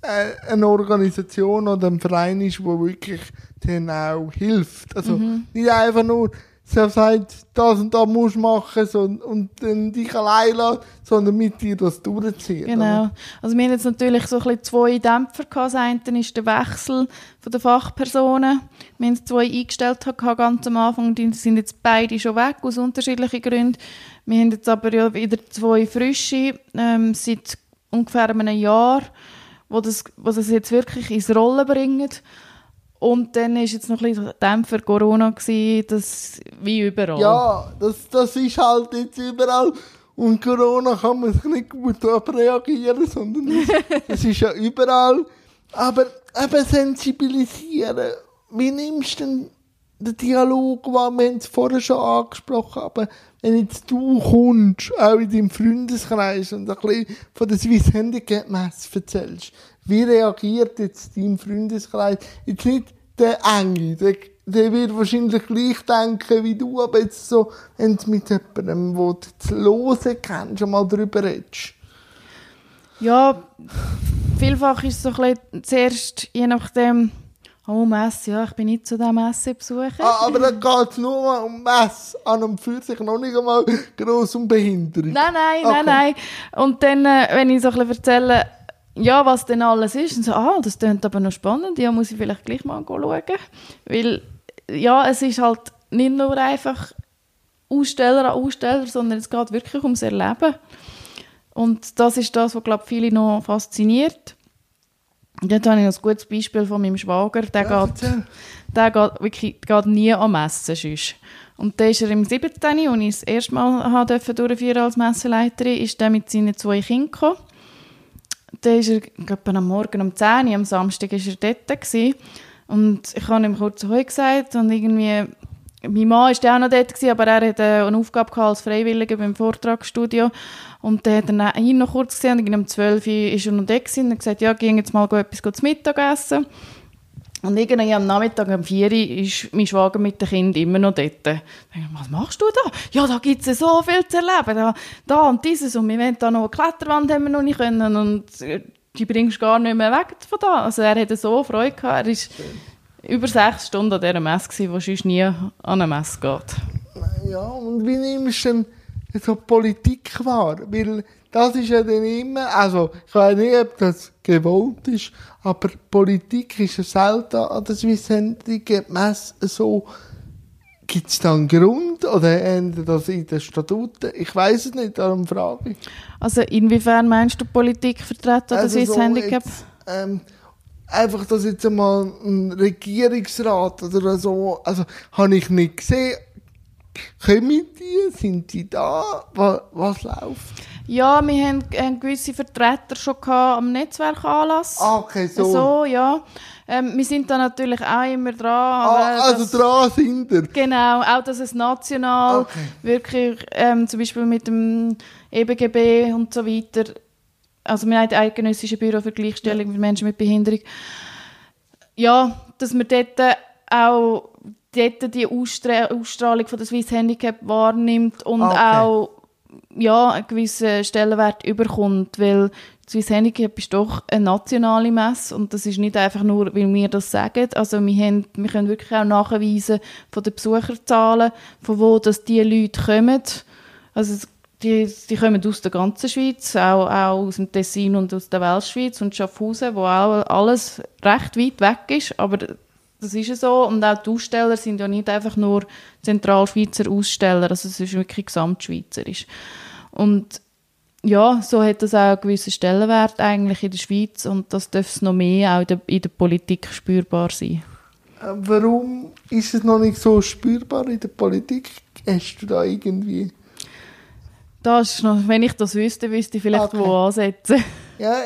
[0.01, 3.21] äh, eine Organisation oder ein Verein ist, wo wirklich
[3.63, 4.95] denen auch hilft.
[4.95, 5.47] Also, mhm.
[5.53, 6.31] nicht einfach nur,
[6.71, 11.35] sie sagt, das und das musst du machen so, und dann dich allein lassen, sondern
[11.35, 12.65] mit dir das durchziehen.
[12.65, 13.09] Genau.
[13.41, 15.73] Also wir haben jetzt natürlich so ein bisschen zwei Dämpfer gehabt.
[15.73, 17.07] Das eine ist der Wechsel
[17.39, 18.61] von den Fachpersonen.
[18.97, 22.77] Wir haben zwei eingestellt gehabt, ganz am Anfang, die sind jetzt beide schon weg, aus
[22.77, 23.77] unterschiedlichen Gründen.
[24.25, 27.57] Wir haben jetzt aber ja wieder zwei frische, ähm, seit
[27.89, 29.01] ungefähr einem Jahr,
[29.67, 32.09] wo das, wo das jetzt wirklich ins Rollen bringen.
[33.01, 37.19] Und dann war jetzt noch ein bisschen Dämpfer Corona, gewesen, das wie überall.
[37.19, 39.73] Ja, das, das ist halt jetzt überall.
[40.15, 45.25] Und Corona kann man sich nicht gut reagieren, sondern das, das ist ja überall.
[45.71, 46.05] Aber
[46.43, 48.11] eben sensibilisieren.
[48.51, 49.49] Wie nimmst du denn
[49.97, 51.09] den Dialog wahr?
[51.09, 53.07] Wir haben es vorher schon angesprochen, aber
[53.41, 58.47] wenn jetzt du kommst, auch in deinem Freundeskreis und ein bisschen von der Swiss Handicap
[58.47, 59.53] Messe erzählst,
[59.85, 62.17] wie reagiert jetzt dein Freundeskreis?
[62.45, 64.15] Jetzt nicht der Enge, der,
[64.45, 69.13] der wird wahrscheinlich gleich denken wie du, aber jetzt so, wenn du mit jemandem, wo
[69.13, 71.73] du zu hören kennst, schon mal darüber redest.
[72.99, 73.41] Ja,
[74.37, 77.11] vielfach ist es so ein bisschen zuerst, je nachdem,
[77.67, 79.93] Oh, Messe, ja, ich bin nicht zu diesem Messebesucher.
[79.99, 83.63] Ah, aber dann geht es nur um Messe, an und für sich noch nicht einmal
[83.95, 85.13] gross um Behinderung.
[85.13, 85.71] Nein, nein, okay.
[85.71, 86.15] nein, nein.
[86.63, 88.45] Und dann, äh, wenn ich so ein bisschen erzähle,
[88.95, 90.17] ja, was denn alles ist.
[90.17, 93.23] Und so, ah, das klingt aber noch spannend, ja, muss ich vielleicht gleich mal schauen.
[93.85, 94.21] Weil,
[94.69, 96.91] ja, es ist halt nicht nur einfach
[97.69, 100.55] Aussteller an Aussteller, sondern es geht wirklich ums Erleben.
[101.53, 104.35] Und das ist das, was, glaube viele noch fasziniert.
[105.41, 107.41] Dort habe ich noch ein gutes Beispiel von meinem Schwager.
[107.41, 108.03] Der, ja, geht,
[108.75, 110.75] der geht, wirklich, geht nie an Messen.
[110.75, 111.15] Sonst.
[111.57, 115.81] Und der ist er im 17., als ich das erste Mal durfte durchführen als Messeleiterin,
[115.81, 117.37] ist der mit seinen zwei Kindern gekommen
[118.61, 121.81] dann war er glaub, am Morgen um 10 Uhr, am Samstag war er dort.
[121.81, 122.15] Gewesen.
[122.67, 125.25] Und ich habe ihm kurz Heu gesagt und irgendwie,
[125.83, 129.17] mein Mann war auch noch dort, gewesen, aber er hatte eine Aufgabe gehabt als Freiwilliger
[129.17, 130.31] beim Vortragsstudio.
[130.81, 133.65] Und dann hat er ihn noch kurz gesehen und um 12 Uhr war er noch
[133.65, 136.45] dort und hat gesagt, ja, gehen jetzt mal etwas zu Mittag essen.
[137.41, 140.93] Und irgendwie am Nachmittag um 4 Uhr ist mein Schwager mit dem Kind immer noch
[140.93, 141.11] dort.
[141.11, 141.41] Ich dachte,
[141.93, 142.71] was machst du da?
[142.91, 144.55] Ja, da gibt es so viel zu erleben.
[144.55, 144.73] Da,
[145.07, 145.75] da und dieses.
[145.75, 147.95] Und wir wollen da noch eine Kletterwand haben wir noch nicht können.
[147.95, 148.61] Und äh,
[148.95, 150.65] die bringst du gar nicht mehr weg von da.
[150.65, 152.07] Also er hatte so Freude gehabt.
[152.07, 156.55] Er war über sechs Stunden an dieser Messe, wo sonst nie an eine Messe geht.
[157.27, 158.65] Ja, und wie nimmst du denn
[159.19, 160.57] so Politik wahr?
[160.67, 165.11] Weil das ist ja dann immer, also ich weiß nicht, ob das gewollt ist,
[165.43, 169.85] aber Politik ist ja selten an der Swiss-Sendung Messe so.
[170.85, 174.11] Gibt es da einen Grund oder ändert das in den Statuten?
[174.13, 175.77] Ich weiß es nicht, darum frage ich.
[176.19, 179.43] Also inwiefern meinst du Politik vertreten oder Also Swiss Handicap?
[179.87, 180.19] ähm,
[180.87, 186.17] einfach, dass jetzt einmal ein Regierungsrat oder so, also habe ich nicht gesehen.
[187.25, 188.17] Kommen die?
[188.17, 189.23] Sind die da?
[189.33, 190.61] Was, was läuft?
[190.87, 194.77] Ja, wir haben, haben gewisse Vertreter schon am Netzwerkanlass.
[194.79, 195.43] Ah, okay, so.
[195.45, 196.21] So, ja.
[196.67, 198.49] Ähm, wir sind da natürlich auch immer dran.
[198.87, 200.41] aber ah, also das- dran sind wir.
[200.43, 202.59] Genau, auch dass es national Okay.
[202.81, 204.97] wirklich, ähm, zum Beispiel mit dem
[205.31, 206.93] EBGB und so weiter,
[207.63, 210.59] also wir haben das Eidgenössische Büro für Gleichstellung mit Menschen mit Behinderung,
[211.95, 213.19] ja, dass man dort
[213.69, 214.29] auch
[214.73, 218.57] dort die Ausstra Ausstrahlung von der Swiss Handicap wahrnimmt und Okay.
[218.57, 219.09] auch
[219.75, 222.51] ja, einen gewissen Stellenwert überkommt, weil
[222.89, 226.89] Swiss Handicap ist doch eine nationale Messe und das ist nicht einfach nur, weil wir
[226.89, 227.47] das sagen.
[227.55, 229.79] Also wir, haben, wir können wirklich auch nachweisen
[230.11, 233.21] von den Besucherzahlen, von wo dass die Leute kommen.
[233.93, 234.27] Also
[234.61, 238.41] die, die kommen aus der ganzen Schweiz, auch, auch aus dem Tessin und aus der
[238.41, 242.39] Weltschweiz und Schaffhausen, wo auch alles recht weit weg ist, aber
[243.01, 243.67] das ist ja so.
[243.67, 245.65] Und auch die Aussteller sind ja nicht einfach nur
[246.03, 249.25] Zentralschweizer Aussteller, also es ist wirklich gesamtschweizerisch.
[249.91, 250.41] Und
[251.03, 254.91] ja, so hat das auch einen gewissen Stellenwert eigentlich in der Schweiz und das dürfte
[254.97, 257.63] es noch mehr auch in der, in der Politik spürbar sein.
[258.21, 261.69] Äh, Warum ist es noch nicht so spürbar in der Politik?
[262.07, 263.31] Hast du da irgendwie...
[264.63, 266.77] Das ist noch, wenn ich das wüsste, wüsste ich vielleicht, Okay.
[266.77, 267.63] wo ansetzen.
[267.97, 268.19] Ja,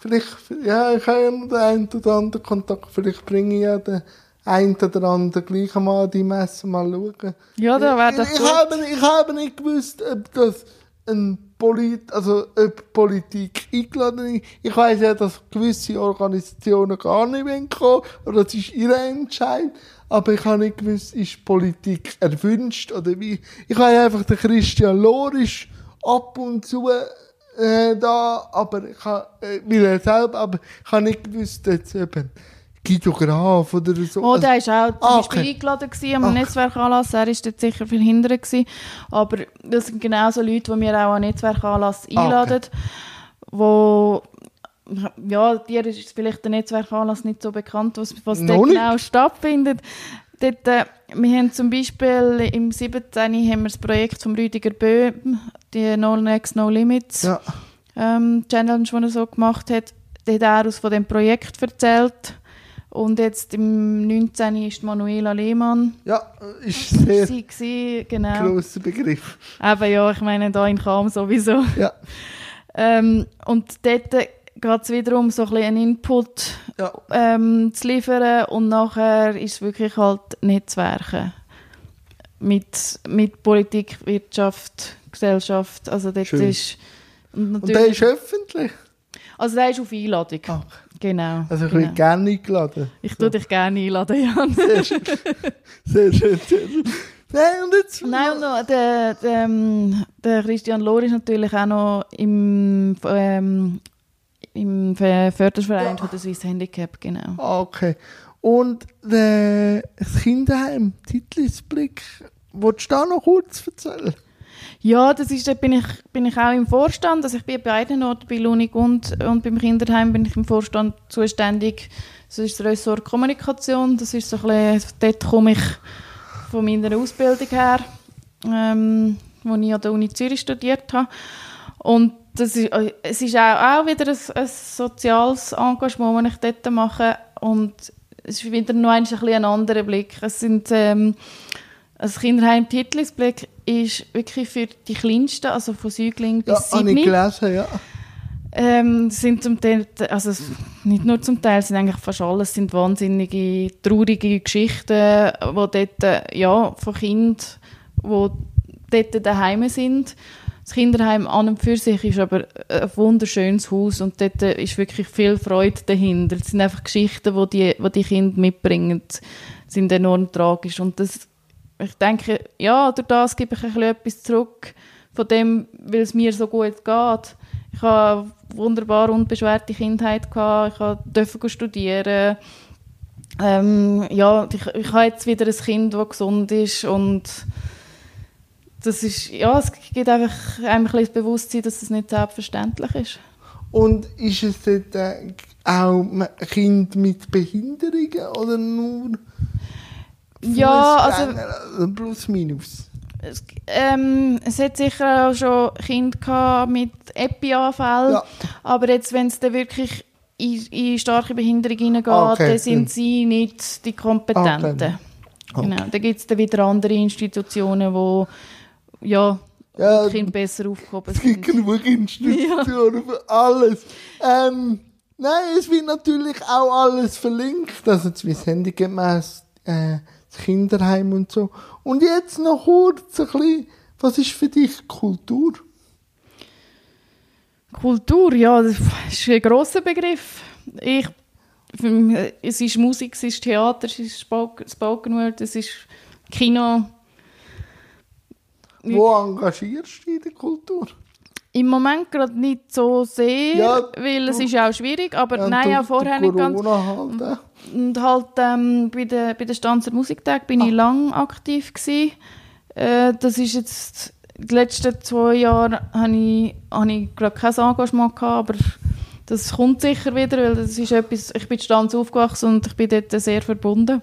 [0.00, 2.86] vielleicht, ja, ich habe ja den einen oder anderen Kontakt.
[2.90, 4.02] Vielleicht bringe ich ja den
[4.44, 7.34] einen oder anderen gleich mal die Messe mal schauen.
[7.56, 10.64] Ja, da wäre das ich, ich, habe, ich habe nicht gewusst, ob das
[11.06, 14.44] ein Polit, also ob Politik eingeladen ist.
[14.62, 19.70] Ich weiß ja, dass gewisse Organisationen gar nicht kommen oder das ist ihr Entscheid.
[20.08, 23.40] Aber ich habe nicht gewusst, ist Politik erwünscht oder wie.
[23.68, 25.68] Ich habe einfach den Christian Lorisch
[26.02, 26.88] ab und zu
[27.60, 31.94] äh, da, aber ich habe, äh, weil er selber, aber ich habe nicht gewusst, jetzt
[31.94, 32.30] eben
[32.86, 34.22] Guido Graf oder so.
[34.22, 35.50] Oh, Also- der war auch zum Ah, Beispiel okay.
[35.50, 36.30] eingeladen gewesen am Ah.
[36.32, 37.12] Netzwerkanlass.
[37.14, 38.42] Er war dort sicher verhindert.
[38.42, 38.66] Gewesen.
[39.10, 42.60] Aber das sind genau so Leute, die wir auch an Netzwerkanlass Ah, einladen.
[43.50, 44.22] Wo,
[45.28, 49.80] ja, dir ist vielleicht der Netzwerkanlass nicht so bekannt, was, was dort genau stattfindet.
[50.40, 53.34] Dort, äh, wir haben zum Beispiel im 17.
[53.50, 55.38] haben wir das Projekt von Rüdiger Böhm,
[55.74, 57.40] die No Next No Limits ja.
[57.96, 59.92] ähm, Challenge, die er so gemacht hat,
[60.26, 62.34] der hat er aus von dem Projekt erzählt.
[62.90, 64.56] Und jetzt im 19.
[64.66, 65.94] ist Manuela Lehmann.
[66.04, 66.20] ja,
[66.64, 68.42] ist sehr Sie gewesen, genau.
[68.52, 69.38] grosser Begriff.
[69.62, 71.62] Eben ja, ich meine, da in Cham sowieso.
[71.76, 71.92] Ja.
[72.74, 76.92] Ähm, und dort geht es wiederum so ein bisschen einen Input Ja.
[77.12, 81.32] ähm, zu liefern und nachher ist es wirklich halt Netzwerke
[82.40, 85.88] mit, mit Politik, Wirtschaft, Gesellschaft.
[85.88, 86.48] Also dort Schön.
[86.48, 86.76] ist
[87.32, 88.72] und Und der ist öffentlich.
[89.38, 90.40] also der ist auf Einladung.
[90.48, 90.62] Ah,
[90.98, 91.46] Genau.
[91.48, 91.86] also ich genau.
[91.86, 92.90] bin gerne eingeladen.
[93.00, 94.52] Ich tue dich gerne einladen, Jan.
[94.54, 95.00] Sehr schön.
[95.84, 96.40] Sehr schön.
[97.32, 98.04] Nein, und jetzt?
[98.04, 103.80] Nein, und noch, der, der, ähm, der Christian Lohr ist natürlich auch noch im, ähm,
[104.52, 107.34] im Ver- Förderverein von der Swiss Handicap, genau.
[107.38, 107.94] Ah, okay.
[108.40, 112.02] Und der, das Kinderheim, Titlisblick,
[112.52, 114.12] willst du da noch kurz erzählen?
[114.80, 117.24] Ja, das ist, da bin ich, bin ich auch im Vorstand.
[117.24, 120.44] Also ich bin bei beiden Orten, bei Lunig und, und beim Kinderheim bin ich im
[120.44, 121.90] Vorstand zuständig.
[122.28, 123.96] Das ist das Ressort Kommunikation.
[123.96, 124.42] Das ist so ein
[124.74, 125.60] bisschen, dort komme ich
[126.50, 127.80] von meiner Ausbildung her,
[128.46, 131.08] ähm, wo ich an der Uni Zürich studiert habe.
[131.78, 136.40] Und das ist, äh, es ist auch, auch wieder ein, ein soziales Engagement, das ich
[136.40, 137.18] dort mache.
[137.40, 137.74] Und
[138.22, 140.16] es ist wieder noch ein, ein anderer Blick.
[140.22, 140.68] Es sind...
[140.70, 141.14] Ähm,
[142.00, 146.90] also das Kinderheim Titlisblick ist wirklich für die Kleinsten, also von Säugling Ja, bis habe
[146.90, 147.66] ich gelesen, ja.
[148.52, 150.32] Ähm, sind zum Teil, also
[150.82, 156.22] nicht nur zum Teil, sind eigentlich fast alles sind wahnsinnige, traurige Geschichten, wo dort, äh,
[156.32, 157.36] ja, von Kindern,
[158.02, 158.30] wo
[158.90, 160.16] dort daheim sind.
[160.64, 164.78] Das Kinderheim an und für sich ist aber ein wunderschönes Haus und dort äh, ist
[164.78, 166.36] wirklich viel Freude dahinter.
[166.40, 169.02] Es sind einfach Geschichten, die die, die, die Kinder mitbringen,
[169.68, 171.28] sind enorm tragisch und das,
[171.80, 174.74] ich denke, ja, durch das gebe ich etwas zurück
[175.12, 177.36] von dem, weil es mir so gut geht.
[177.72, 180.74] Ich habe eine wunderbar unbeschwerte Kindheit gehabt.
[180.74, 182.36] Ich durfte studieren.
[183.40, 187.22] Ähm, ja, ich, ich habe jetzt wieder ein Kind, das gesund ist und
[188.82, 193.18] das ist, ja, es gibt einfach einem ein das Bewusstsein, dass es nicht selbstverständlich ist.
[193.70, 195.32] Und ist es dort äh,
[195.64, 196.04] auch
[196.50, 199.12] Kind mit Behinderungen oder nur
[200.42, 201.94] Ja, also Fußgänger?
[201.94, 202.86] plus minus?
[203.22, 208.22] es, ähm, es hat sicher auch schon Kinder mit Epi-Anfällen, Ja.
[208.62, 210.04] aber jetzt, wenn es dann wirklich
[210.38, 212.48] in, in starke Behinderung hineingeht, Ah, okay.
[212.48, 214.72] dann sind sie nicht die Kompetenten.
[215.52, 215.68] Okay.
[215.68, 215.84] Genau.
[215.90, 218.26] Dann gibt es dann wieder andere Institutionen, wo
[219.02, 219.38] ja,
[219.76, 221.56] Ja, Kinder besser aufgehoben Es gibt sind.
[221.56, 223.82] genug Institutionen für alles.
[224.22, 224.80] Ähm,
[225.18, 229.98] nein, es wird natürlich auch alles verlinkt, also wie das Handygemäß, äh,
[230.30, 231.50] das Kinderheim und so.
[231.82, 233.66] Und jetzt noch kurz ein bisschen,
[233.98, 235.52] was ist für dich Kultur?
[237.72, 238.76] Kultur, ja, das
[239.10, 240.42] ist ein grosser Begriff.
[240.80, 241.06] Ich,
[242.42, 245.70] es ist Musik, es ist Theater, es ist Spoken, Word, es ist
[246.30, 246.82] Kino.
[248.82, 250.86] Wo engagierst du dich in der Kultur?
[251.52, 255.48] Im Moment gerade nicht so sehr, Ja, weil es du- ist auch schwierig, aber Ja,
[255.48, 256.62] nein, auch vorher nicht ganz.
[256.64, 257.36] Halt, äh.
[257.72, 261.72] Und halt ähm, bei den bei der Stanzer Musiktag bin ich lang aktiv.
[262.74, 268.16] Äh, das ist jetzt die letzten zwei Jahre habe ich, habe ich gerade kein Engagement
[268.16, 268.58] gehabt, aber
[269.26, 272.74] das kommt sicher wieder, weil das ist etwas, ich bin in Stanz aufgewachsen und ich
[272.74, 274.02] bin dort sehr verbunden.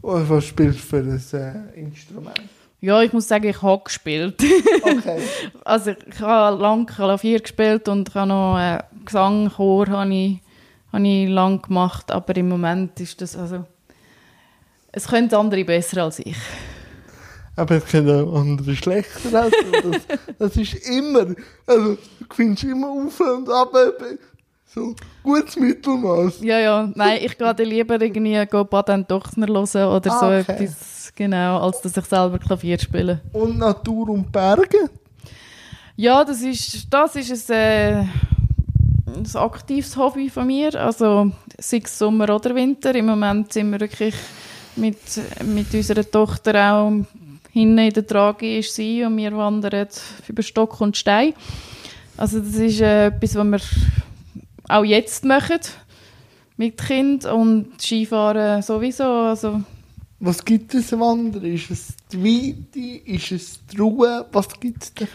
[0.00, 2.40] Und was spielst du für ein äh, Instrument?
[2.80, 4.42] Ja, ich muss sagen, ich habe gespielt.
[4.82, 5.20] Okay.
[5.64, 10.40] also ich habe lange Klavier gespielt und ich habe noch äh, Gesang, Chor habe ich,
[10.92, 13.64] habe ich lang gemacht, aber im Moment ist das also
[14.92, 16.36] es können andere besser als ich.
[17.56, 19.52] Aber es können auch andere schlechter aus.
[19.82, 21.26] Das, das ist immer,
[21.66, 23.72] also du findest immer auf und ab,
[24.72, 26.40] so gutes Mittelmaß.
[26.42, 30.52] Ja, ja, nein, ich gehe lieber irgendwie go Baden Dochsner hören oder so Ah, okay.
[30.64, 33.20] etwas, genau, als dass ich selber Klavier spiele.
[33.32, 34.88] Und Natur und Berge.
[35.96, 38.04] Ja, das ist, das ist ein, äh,
[39.16, 42.94] ein aktives Hobby von mir, also sei es Sommer oder Winter.
[42.94, 44.14] Im Moment sind wir wirklich
[44.76, 44.98] mit,
[45.44, 46.92] mit unserer Tochter auch
[47.52, 49.88] hinten in der Trage ist sie und wir wandern
[50.28, 51.34] über Stock und Stein.
[52.16, 53.60] Also das ist äh, etwas, was wir
[54.68, 55.58] auch jetzt machen
[56.56, 59.04] mit Kind und Skifahren sowieso.
[59.04, 59.62] Also
[60.20, 61.54] Was gibt es am anderen?
[61.54, 63.10] Ist es die Weite?
[63.10, 64.26] Ist es die Ruhe?
[64.32, 65.06] Was gibt es da?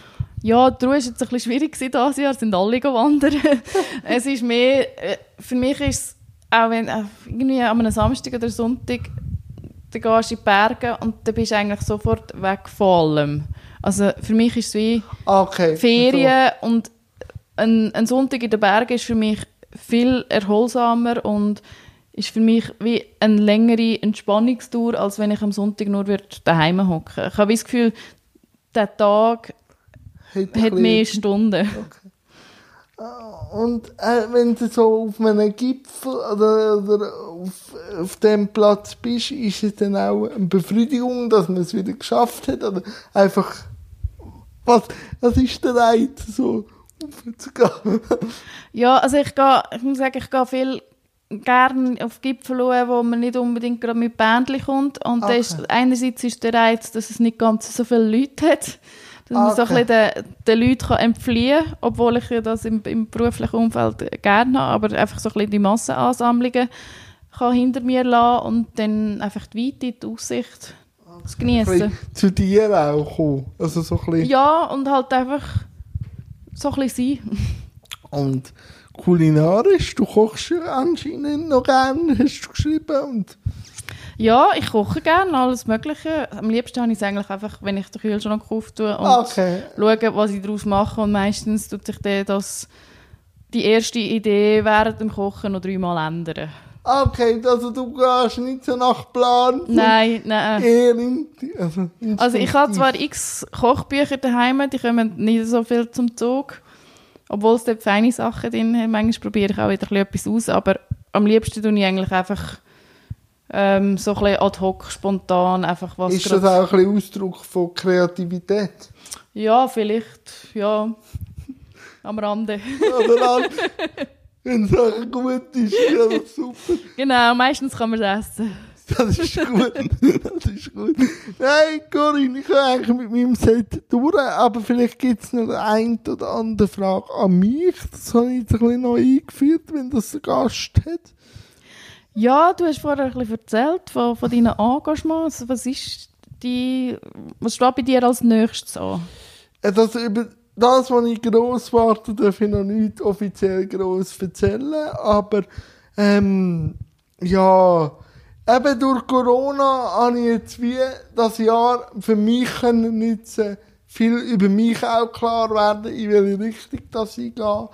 [0.46, 3.34] Ja, die Ruhe war jetzt ein bisschen schwierig dieses Jahr, sind alle wandern.
[4.04, 6.16] es ist mehr, äh, für mich ist es,
[6.52, 9.10] auch wenn, äh, irgendwie an einem Samstag oder Sonntag,
[9.90, 13.44] dann gehst du in die Berge und dann bist du eigentlich sofort weg von allem.
[13.82, 15.76] Also für mich ist es wie Ah, Okay.
[15.76, 16.92] Ferien und
[17.56, 19.40] ein, ein Sonntag in den Bergen ist für mich
[19.74, 21.60] viel erholsamer und
[22.12, 26.04] ist für mich wie eine längere Entspannungstour, als wenn ich am Sonntag nur
[26.44, 27.30] daheim hocke.
[27.32, 27.92] Ich habe das Gefühl,
[28.76, 29.65] der Tag So,
[30.34, 31.68] hat hat mehr Stunden.
[33.52, 39.32] Und äh, wenn du so auf einem Gipfel oder, oder auf, auf dem Platz bist,
[39.32, 42.64] ist es dann auch eine Befriedigung, dass man es wieder geschafft hat?
[42.64, 43.54] Oder einfach,
[44.64, 44.84] was,
[45.20, 46.64] was ist der Reiz, so
[47.04, 48.00] aufzugehen?
[48.72, 50.82] Ja, also ich gehe, ich muss sagen, ich gehe viel
[51.30, 55.04] gerne auf Gipfel schauen, wo man nicht unbedingt gerade mit Bändchen kommt.
[55.04, 55.38] Und Okay.
[55.38, 58.78] ist, einerseits ist der Reiz, dass es nicht ganz so viele Leute hat.
[59.28, 59.84] Dass man so ein Okay.
[59.84, 64.22] bisschen den, den Leuten kann entfliehen kann, obwohl ich ja das im, im beruflichen Umfeld
[64.22, 66.68] gerne habe, aber einfach so ein bisschen die Massenansammlungen
[67.36, 70.74] kann hinter mir lassen und dann einfach die Weite, die Aussicht
[71.26, 71.98] zu Ein genießen.
[72.14, 73.46] zu dir auch kommen.
[73.58, 74.28] Also so ein bisschen.
[74.30, 75.42] Ja, und halt einfach
[76.54, 77.38] so ein bisschen sein.
[78.10, 78.52] Und
[78.92, 83.02] kulinarisch, du kochst ja anscheinend noch gerne, hast du geschrieben.
[83.10, 83.36] Und
[84.18, 86.30] Ja, ich koche gerne alles Mögliche.
[86.32, 89.62] Am liebsten habe ich es eigentlich einfach, wenn ich den Kühlschrank auftue und okay.
[89.76, 91.00] schaue, was ich daraus mache.
[91.02, 92.68] Und meistens tut sich dann das,
[93.52, 96.48] die erste Idee während dem Kochen noch dreimal ändern.
[96.88, 99.62] Okay, also du gehst nicht so nach Plan.
[99.66, 100.62] Nein, nein.
[100.62, 101.26] Eher in,
[101.58, 106.62] also, Also ich habe zwar x Kochbücher daheim, die kommen nicht so viel zum Zug.
[107.28, 108.88] Obwohl es dort feine Sachen drin hat.
[108.88, 110.78] Manchmal probiere ich auch wieder etwas aus, aber
[111.12, 112.58] am liebsten tue ich eigentlich einfach
[113.50, 117.44] ähm, so ein bisschen ad hoc, spontan, einfach was Ist das auch ein bisschen Ausdruck
[117.44, 118.90] von Kreativität?
[119.34, 120.94] Ja, vielleicht, ja,
[122.02, 122.60] am Rande.
[124.42, 126.74] Wenn es auch gut ist, ja, das ist super.
[126.96, 128.52] genau, meistens kann man es essen.
[128.88, 129.72] Das ist gut.
[129.74, 130.96] Das ist gut.
[131.38, 135.98] Nein, Corinne, ich habe eigentlich mit meinem Set durch, aber vielleicht gibt es noch eine
[136.08, 137.74] oder andere Frage an mich.
[137.90, 141.00] Das habe ich jetzt ein bisschen noch eingeführt, wenn das ein Gast hat.
[142.18, 145.46] Ja, du hast vorher ein bisschen erzählt von, von deinen Engagements.
[145.48, 146.08] Was ist
[146.42, 146.96] die,
[147.40, 149.02] was steht bei dir als nächstes an?
[149.60, 154.88] Äh, Das, über das, was ich gross warte, darf ich noch nicht offiziell gross erzählen,
[154.94, 155.42] aber
[155.98, 156.76] ähm,
[157.20, 157.92] ja,
[158.48, 160.78] eben durch Corona habe ich jetzt wie
[161.14, 166.80] das Jahr für mich können nutzen, viel über mich auch klar werden, in welche Richtung
[166.90, 167.68] das ich gehe.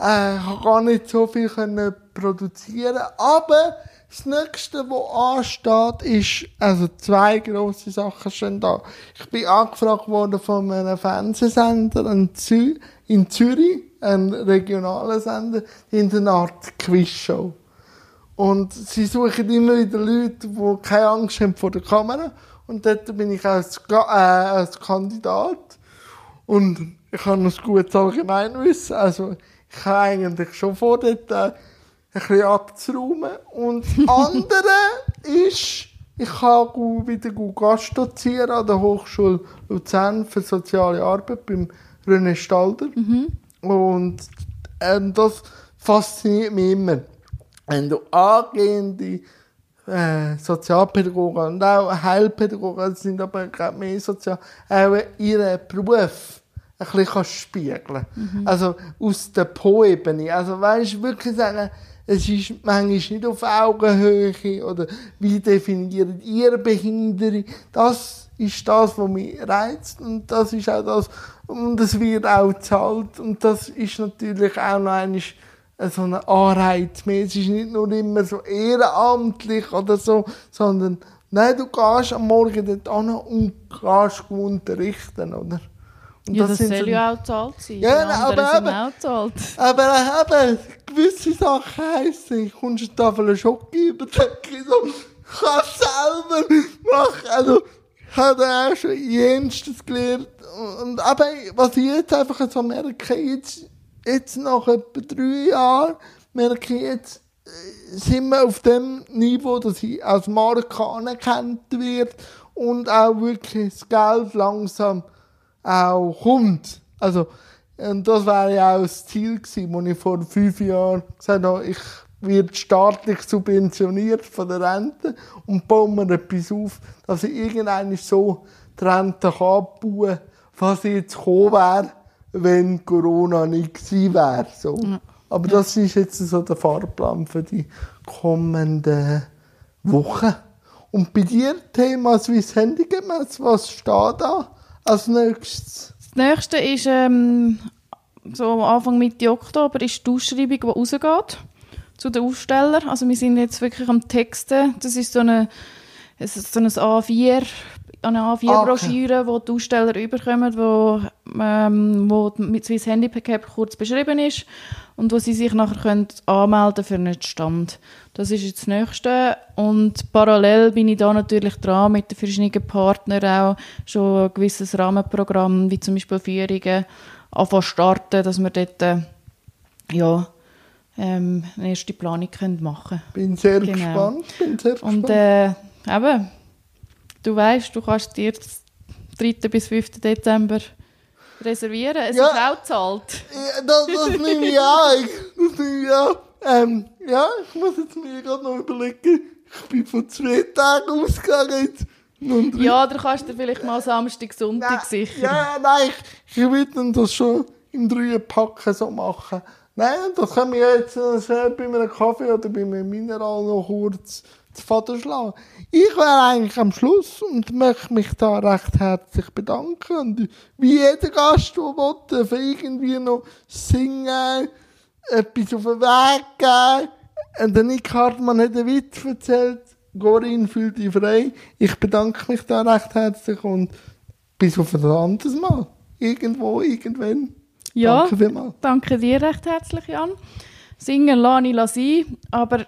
[0.00, 3.76] Äh, ich gar nicht so viel können produzieren, aber
[4.08, 8.80] das nächste, was ansteht, ist, also zwei grosse Sachen stehen da.
[9.18, 16.00] Ich bin angefragt worden von einem Fernsehsender in, Zü in Zürich, ein regionaler Sender, die
[16.00, 17.52] haben eine Art Quizshow.
[18.36, 22.32] Und sie suchen immer wieder Leute, die keine Angst haben vor der Kamera.
[22.66, 25.78] Und dort bin ich als, äh, als Kandidat.
[26.44, 28.94] Und ich habe noch ein gutes Allgemeinwissen.
[28.94, 29.36] Also,
[29.70, 31.52] ich habe eigentlich schon vor, dort äh,
[32.16, 33.30] ein bisschen abzuräumen.
[33.52, 35.86] Und das andere ist,
[36.18, 36.68] ich kann
[37.06, 41.68] wieder gut Gastdozieren an der Hochschule Luzern für soziale Arbeit beim
[42.06, 42.86] René Stalder.
[43.60, 44.16] Und
[44.80, 45.42] ähm, das
[45.76, 47.00] fasziniert mich immer.
[47.66, 49.20] Wenn du angehende
[49.86, 54.38] äh, Sozialpädagogen und auch Heilpädagogen sind aber gerade mehr sozial,
[54.68, 56.40] auch ihren Beruf
[56.78, 58.06] ein bisschen spiegeln
[58.44, 60.32] Also aus der Po-Ebene.
[60.32, 61.70] Also weißt du, wirklich sagen,
[62.06, 64.86] es ist manchmal nicht auf Augenhöhe oder
[65.18, 67.44] wie definiert ihr Behinderung.
[67.72, 71.10] Das ist das, was mich reizt und das ist auch das,
[71.46, 75.22] und es wird auch gezahlt und das ist natürlich auch noch einmal
[75.90, 77.24] so eine Anreiz mehr.
[77.24, 80.98] Es ist nicht nur immer so ehrenamtlich oder so, sondern
[81.30, 85.60] nein, du gehst am Morgen dort an und gehst unterrichten, oder?
[86.28, 87.78] Und Ja, das, sind soll so- ja auch gezahlt sein.
[87.80, 89.32] Ja, Die aber eben- auch gezahlt.
[89.56, 89.96] aber
[90.30, 95.60] eben, gewisse Sachen heissen, kommst du eine Tafel Schoki über, denke ich so, ich kann
[95.62, 97.28] es selber machen.
[97.30, 97.62] Also,
[98.10, 100.28] ich habe da auch schon jenstes gelernt.
[100.82, 103.66] Und aber, was ich jetzt einfach so merke, jetzt,
[104.04, 105.96] jetzt nach etwa drei Jahren,
[106.32, 112.14] merke ich jetzt, äh, sind wir auf dem Niveau, dass ich als Marke anerkannt wird
[112.54, 115.02] und auch wirklich das Geld langsam
[115.66, 116.80] auch kommt.
[117.00, 117.26] Also,
[117.76, 121.64] und das wäre ja auch das Ziel gewesen, als ich vor fünf Jahren gesagt habe,
[121.64, 121.78] ich
[122.20, 125.14] werde staatlich subventioniert von der Rente
[125.46, 128.46] und baue mir etwas auf, dass ich irgendwann so
[128.78, 130.18] die Rente kann abbauen
[130.58, 131.90] was jetzt gekommen wäre,
[132.32, 134.46] wenn Corona nicht gewesen wäre.
[134.56, 134.78] So.
[135.28, 137.66] Aber das ist jetzt so der Fahrplan für die
[138.06, 139.22] kommenden
[139.82, 140.34] Wochen.
[140.92, 143.04] Und bei dir, Thema Swiss Handicap,
[143.38, 144.55] was steht da
[144.86, 145.94] als nächstes?
[145.98, 147.58] Das nächste ist, ähm,
[148.32, 151.38] so Anfang Mitte Oktober, ist die Ausschreibung, die rausgeht
[151.96, 152.88] zu den Ausstellern.
[152.88, 154.74] Also wir sind jetzt wirklich am Texten.
[154.80, 155.48] Das ist so eine,
[156.18, 157.44] es ist so ein A4,
[158.02, 161.00] eine A4-Broschüre, wo die Aussteller überkommen, wo,
[161.40, 164.46] ähm, wo mit Swiss Handicap kurz beschrieben ist
[164.96, 167.78] und wo sie sich nachher können anmelden für einen Stand.
[168.14, 169.36] Das ist jetzt das Nächste.
[169.56, 174.78] Und parallel bin ich da natürlich dran mit den verschiedenen Partnern auch schon ein gewisses
[174.78, 176.84] Rahmenprogramm, wie zum Beispiel Führungen,
[177.32, 178.98] anfangen zu starten, dass wir dort äh,
[179.92, 180.26] ja,
[180.98, 183.72] ähm, eine erste Planung können machen Bin sehr Genau.
[183.74, 184.24] gespannt.
[184.38, 185.10] Bin sehr Und gespannt.
[185.10, 186.28] äh, eben,
[187.26, 188.62] du weißt, du kannst dir das
[189.18, 189.32] 3.
[189.48, 189.90] bis 5.
[190.00, 190.60] Dezember
[191.40, 191.96] reservieren.
[191.96, 192.28] Es Ja.
[192.28, 193.24] ist auch gezahlt.
[193.32, 195.08] Ja, das, das nehme ich an.
[195.36, 196.16] Das nehme ich an.
[196.42, 199.20] Ähm, ja, ich muss jetzt mir gerade noch überlegen.
[199.62, 201.72] Ich bin von zwei Tagen ausgegangen.
[202.18, 205.22] Ja, du kannst dir vielleicht mal Samstag, Sonntag Nein, sicher.
[205.22, 205.90] Ja, nein,
[206.26, 209.42] ich, ich dann das schon im drei Packen so machen.
[209.74, 213.64] Nein, das können wir jetzt äh, schnell bei einem Kaffee oder bei einem Mineral noch
[213.66, 214.22] kurz
[214.56, 215.32] zu Vater schlagen.
[215.70, 219.96] Ich wäre eigentlich am Schluss und möchte mich da recht herzlich bedanken.
[219.96, 220.28] Und
[220.58, 224.48] wie jeder Gast, der will, darf irgendwie noch singen,
[225.10, 226.88] etwas auf den Weg geben.
[227.44, 229.62] Und der Nick Hartmann hat einen Witz erzählt.
[229.98, 231.32] Gorin fühlt dich frei.
[231.58, 233.70] Ich bedanke mich da recht herzlich und
[234.38, 235.66] bis auf ein anderes Mal.
[235.98, 237.34] Irgendwo, irgendwann.
[237.74, 240.10] Ja, Danke danke dir recht herzlich, Jan.
[240.78, 242.66] Singen lasse ich sein, aber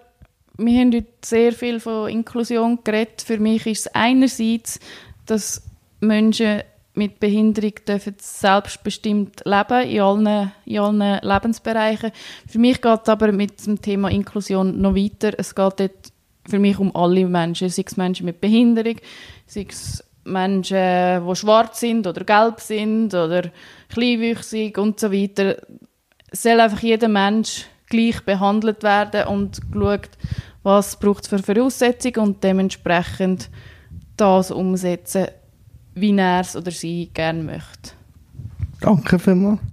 [0.58, 3.22] wir haben heute sehr viel von Inklusion geredet.
[3.22, 4.80] Für mich ist es einerseits,
[5.24, 5.62] dass
[6.00, 6.62] Menschen
[6.94, 12.10] mit Behinderung dürfen selbstbestimmt leben in allen, in allen Lebensbereichen.
[12.48, 15.32] Für mich geht es aber mit dem Thema Inklusion noch weiter.
[15.38, 16.12] Es geht dort
[16.48, 18.96] für mich um alle Menschen, sei es Menschen mit Behinderung,
[19.46, 23.50] sei es Menschen, die schwarz sind oder gelb sind oder
[23.90, 25.56] kleinwüchsig und so weiter.
[26.30, 30.10] Es soll einfach jeder Mensch gleich behandelt werden und geschaut,
[30.62, 33.50] was braucht es für Voraussetzungen und dementsprechend
[34.16, 35.28] das umsetzen,
[35.94, 37.92] wie er es oder sie gerne möchte.
[38.80, 39.60] Danke vielmals.